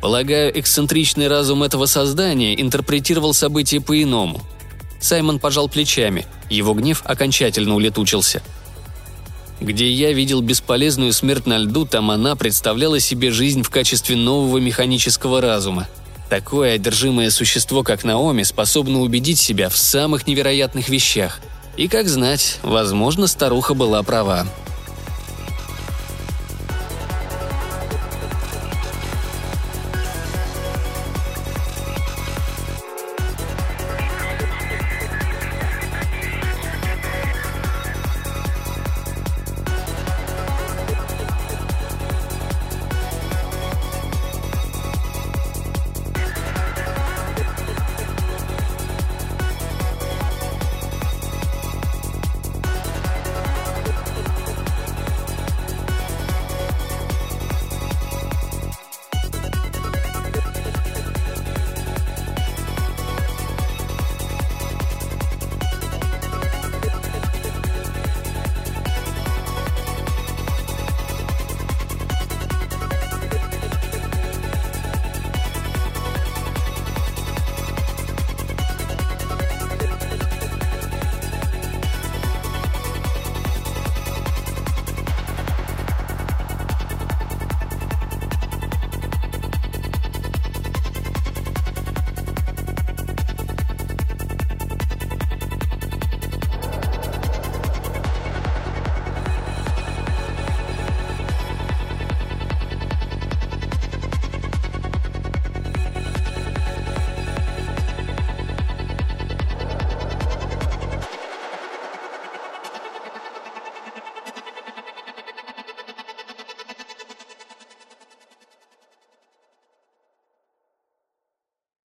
Полагаю, 0.01 0.57
эксцентричный 0.59 1.27
разум 1.27 1.63
этого 1.63 1.85
создания 1.85 2.59
интерпретировал 2.59 3.33
события 3.33 3.79
по-иному». 3.79 4.41
Саймон 5.03 5.37
пожал 5.37 5.69
плечами, 5.69 6.25
его 6.49 6.73
гнев 6.73 7.03
окончательно 7.05 7.75
улетучился. 7.75 8.41
Где 9.61 9.91
я 9.91 10.11
видел 10.13 10.41
бесполезную 10.41 11.13
смерть 11.13 11.45
на 11.45 11.57
льду, 11.57 11.85
там 11.85 12.09
она 12.09 12.35
представляла 12.35 12.99
себе 12.99 13.29
жизнь 13.29 13.61
в 13.61 13.69
качестве 13.69 14.15
нового 14.15 14.57
механического 14.57 15.41
разума. 15.41 15.87
Такое 16.29 16.73
одержимое 16.73 17.29
существо, 17.29 17.83
как 17.83 18.03
Наоми, 18.03 18.43
способно 18.43 19.01
убедить 19.01 19.39
себя 19.39 19.69
в 19.69 19.77
самых 19.77 20.25
невероятных 20.25 20.89
вещах– 20.89 21.39
и 21.75 21.87
как 21.87 22.07
знать, 22.07 22.59
возможно, 22.61 23.27
старуха 23.27 23.73
была 23.73 24.03
права. 24.03 24.45